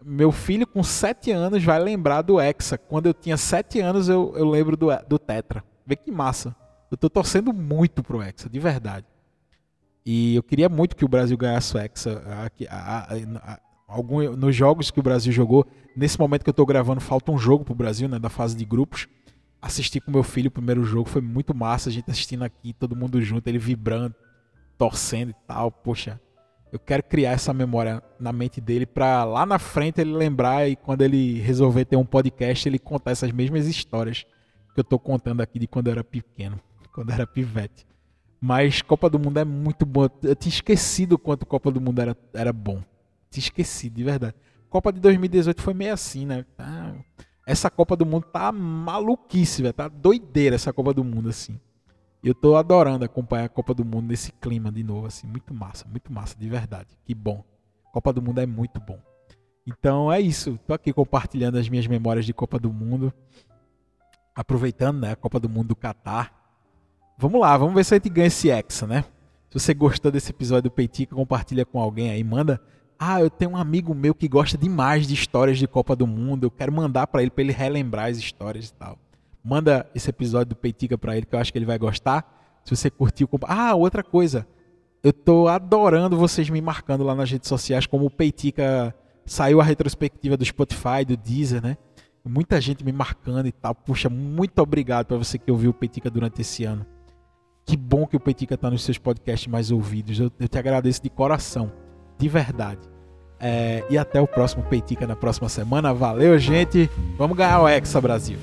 Meu 0.02 0.32
filho 0.32 0.66
com 0.66 0.82
7 0.82 1.32
anos 1.32 1.64
vai 1.64 1.80
lembrar 1.80 2.22
do 2.22 2.40
Hexa. 2.40 2.78
Quando 2.78 3.08
eu 3.08 3.14
tinha 3.14 3.36
7 3.36 3.82
anos 3.82 4.08
eu, 4.08 4.34
eu 4.38 4.50
lembro 4.50 4.78
do, 4.78 4.88
do 5.08 5.20
Tetra. 5.20 5.64
Vê 5.86 5.96
que 5.98 6.10
massa. 6.10 6.56
Eu 6.90 6.96
tô 6.96 7.10
torcendo 7.10 7.52
muito 7.52 8.02
pro 8.02 8.22
Hexa, 8.22 8.50
de 8.50 8.60
verdade. 8.60 9.06
E 10.10 10.36
eu 10.36 10.42
queria 10.42 10.70
muito 10.70 10.96
que 10.96 11.04
o 11.04 11.08
Brasil 11.10 11.36
ganhasse 11.38 11.76
o 11.76 11.78
Hexa. 11.78 12.24
Algum, 13.86 14.38
nos 14.38 14.56
jogos 14.56 14.90
que 14.90 15.02
o 15.02 15.04
Brasil 15.04 15.34
jogou. 15.34 15.68
Nesse 15.98 16.18
momento 16.18 16.44
que 16.46 16.50
eu 16.50 16.52
estou 16.54 16.66
gravando, 16.66 17.02
falta 17.02 17.30
um 17.30 17.38
jogo 17.38 17.66
para 17.66 17.74
o 17.74 17.76
Brasil, 17.76 18.08
né, 18.08 18.18
da 18.18 18.30
fase 18.30 18.56
de 18.56 18.64
grupos. 18.64 19.10
Assisti 19.62 20.00
com 20.00 20.10
meu 20.10 20.24
filho 20.24 20.48
o 20.48 20.52
primeiro 20.52 20.82
jogo, 20.86 21.10
foi 21.10 21.22
muito 21.22 21.54
massa. 21.54 21.90
A 21.90 21.92
gente 21.92 22.10
assistindo 22.10 22.44
aqui, 22.44 22.72
todo 22.72 22.96
mundo 22.96 23.22
junto, 23.22 23.50
ele 23.50 23.58
vibrando, 23.58 24.16
torcendo 24.78 25.32
e 25.32 25.36
tal. 25.46 25.70
Poxa, 25.70 26.22
eu 26.72 26.80
quero 26.80 27.04
criar 27.04 27.32
essa 27.32 27.54
memória 27.54 28.02
na 28.18 28.32
mente 28.32 28.62
dele 28.62 28.86
para 28.86 29.26
lá 29.26 29.46
na 29.46 29.60
frente 29.60 30.00
ele 30.00 30.14
lembrar 30.14 30.70
e 30.70 30.78
quando 30.78 31.02
ele 31.02 31.42
resolver 31.42 31.84
ter 31.84 31.98
um 31.98 32.06
podcast, 32.06 32.70
ele 32.70 32.80
contar 32.80 33.12
essas 33.12 33.34
mesmas 33.34 33.68
histórias 33.68 34.26
que 34.74 34.80
eu 34.80 34.84
estou 34.84 35.00
contando 35.00 35.42
aqui 35.42 35.60
de 35.60 35.68
quando 35.68 35.88
eu 35.88 35.92
era 35.92 36.04
pequeno, 36.04 36.58
quando 36.96 37.10
eu 37.10 37.16
era 37.16 37.28
pivete. 37.28 37.86
Mas 38.40 38.82
Copa 38.82 39.10
do 39.10 39.20
Mundo 39.20 39.40
é 39.40 39.46
muito 39.46 39.86
bom. 39.86 40.08
Eu 40.22 40.36
tinha 40.36 40.54
esquecido 40.54 41.18
quanto 41.18 41.46
Copa 41.46 41.72
do 41.72 41.82
Mundo 41.82 42.02
era, 42.02 42.16
era 42.34 42.54
bom. 42.54 42.82
Tinha 43.30 43.44
esquecido, 43.44 43.96
de 43.96 44.04
verdade. 44.04 44.36
Copa 44.70 44.92
de 44.92 45.00
2018 45.00 45.62
foi 45.62 45.74
meio 45.74 45.94
assim, 45.94 46.26
né? 46.26 46.46
Tá, 46.56 46.94
essa 47.46 47.70
Copa 47.70 47.96
do 47.96 48.06
Mundo 48.06 48.26
tá 48.26 48.52
maluquice, 48.52 49.62
velho. 49.62 49.74
Tá 49.74 49.88
doideira 49.88 50.56
essa 50.56 50.74
Copa 50.74 50.94
do 50.94 51.04
Mundo, 51.04 51.30
assim. 51.30 51.60
Eu 52.22 52.36
tô 52.36 52.56
adorando 52.56 53.06
acompanhar 53.06 53.46
a 53.46 53.50
Copa 53.50 53.74
do 53.74 53.86
Mundo 53.86 54.08
nesse 54.08 54.32
clima 54.34 54.72
de 54.72 54.84
novo, 54.84 55.08
assim. 55.08 55.26
Muito 55.26 55.54
massa, 55.54 55.88
muito 55.88 56.12
massa, 56.12 56.36
de 56.38 56.50
verdade. 56.50 56.90
Que 57.06 57.16
bom. 57.16 57.44
Copa 57.94 58.12
do 58.12 58.22
Mundo 58.22 58.40
é 58.40 58.46
muito 58.46 58.80
bom. 58.82 59.00
Então 59.66 60.12
é 60.12 60.20
isso. 60.20 60.60
Tô 60.68 60.74
aqui 60.74 60.92
compartilhando 60.92 61.58
as 61.58 61.70
minhas 61.70 61.88
memórias 61.88 62.26
de 62.26 62.34
Copa 62.34 62.60
do 62.60 62.72
Mundo. 62.72 63.14
Aproveitando, 64.36 65.00
né, 65.00 65.12
a 65.12 65.16
Copa 65.16 65.40
do 65.40 65.50
Mundo 65.50 65.70
do 65.70 65.76
Catar. 65.76 66.37
Vamos 67.18 67.42
lá, 67.42 67.58
vamos 67.58 67.74
ver 67.74 67.84
se 67.84 67.94
a 67.94 67.98
gente 67.98 68.10
ganha 68.10 68.28
esse 68.28 68.50
Hexa, 68.50 68.86
né? 68.86 69.04
Se 69.50 69.60
você 69.60 69.74
gostou 69.74 70.12
desse 70.12 70.30
episódio 70.30 70.70
do 70.70 70.72
Peitica, 70.72 71.16
compartilha 71.16 71.66
com 71.66 71.80
alguém 71.80 72.12
aí, 72.12 72.24
manda. 72.24 72.62
Ah, 73.00 73.22
eu 73.22 73.30
tenho 73.30 73.52
um 73.52 73.58
amigo 73.58 73.94
meu 73.94 74.14
que 74.14 74.28
gosta 74.28 74.58
demais 74.58 75.08
de 75.08 75.14
histórias 75.14 75.58
de 75.58 75.68
Copa 75.68 75.96
do 75.96 76.06
Mundo. 76.06 76.46
Eu 76.46 76.52
quero 76.52 76.72
mandar 76.72 77.08
para 77.08 77.22
ele 77.22 77.32
para 77.32 77.44
ele 77.44 77.54
relembrar 77.54 78.10
as 78.10 78.18
histórias 78.18 78.70
e 78.70 78.74
tal. 78.74 78.98
Manda 79.44 79.90
esse 79.96 80.10
episódio 80.10 80.50
do 80.50 80.56
Peitica 80.56 80.98
para 80.98 81.16
ele 81.16 81.26
que 81.26 81.34
eu 81.34 81.40
acho 81.40 81.52
que 81.52 81.58
ele 81.58 81.66
vai 81.66 81.78
gostar. 81.78 82.60
Se 82.64 82.76
você 82.76 82.90
curtiu, 82.90 83.28
compa... 83.28 83.48
ah, 83.50 83.76
outra 83.76 84.04
coisa. 84.04 84.48
Eu 85.04 85.14
tô 85.14 85.48
adorando 85.48 86.18
vocês 86.18 86.50
me 86.50 86.62
marcando 86.62 87.04
lá 87.04 87.16
nas 87.16 87.32
redes 87.32 87.48
sociais 87.48 87.86
como 87.86 88.06
o 88.06 88.10
Peitica 88.12 88.94
Saiu 89.28 89.60
a 89.60 89.64
retrospectiva 89.64 90.38
do 90.38 90.46
Spotify, 90.46 91.04
do 91.06 91.18
Deezer, 91.18 91.62
né? 91.62 91.78
Muita 92.24 92.62
gente 92.62 92.84
me 92.84 92.94
marcando 92.94 93.46
e 93.46 93.52
tal. 93.52 93.76
Puxa, 93.76 94.10
muito 94.10 94.60
obrigado 94.60 95.06
para 95.06 95.18
você 95.18 95.38
que 95.38 95.52
ouviu 95.52 95.72
o 95.72 95.74
Petica 95.74 96.10
durante 96.10 96.42
esse 96.42 96.64
ano. 96.64 96.86
Que 97.68 97.76
bom 97.76 98.08
que 98.08 98.16
o 98.16 98.20
Petica 98.20 98.56
está 98.56 98.72
nos 98.72 98.82
seus 98.82 98.98
podcasts 98.98 99.46
mais 99.46 99.72
ouvidos. 99.72 100.18
Eu, 100.18 100.32
eu, 100.40 100.48
te 100.48 100.58
agradeço 100.58 101.04
de 101.04 101.10
coração, 101.10 101.70
de 102.18 102.30
verdade. 102.30 102.80
É, 103.42 103.84
e 103.90 103.98
até 103.98 104.22
o 104.22 104.26
próximo 104.26 104.64
Petica 104.64 105.06
na 105.06 105.18
próxima 105.18 105.50
semana. 105.50 105.94
Valeu, 105.94 106.40
gente. 106.40 106.90
Vamos 107.18 107.36
ganhar 107.36 107.62
o 107.62 107.68
Hexa 107.68 108.00
Brasil. 108.00 108.38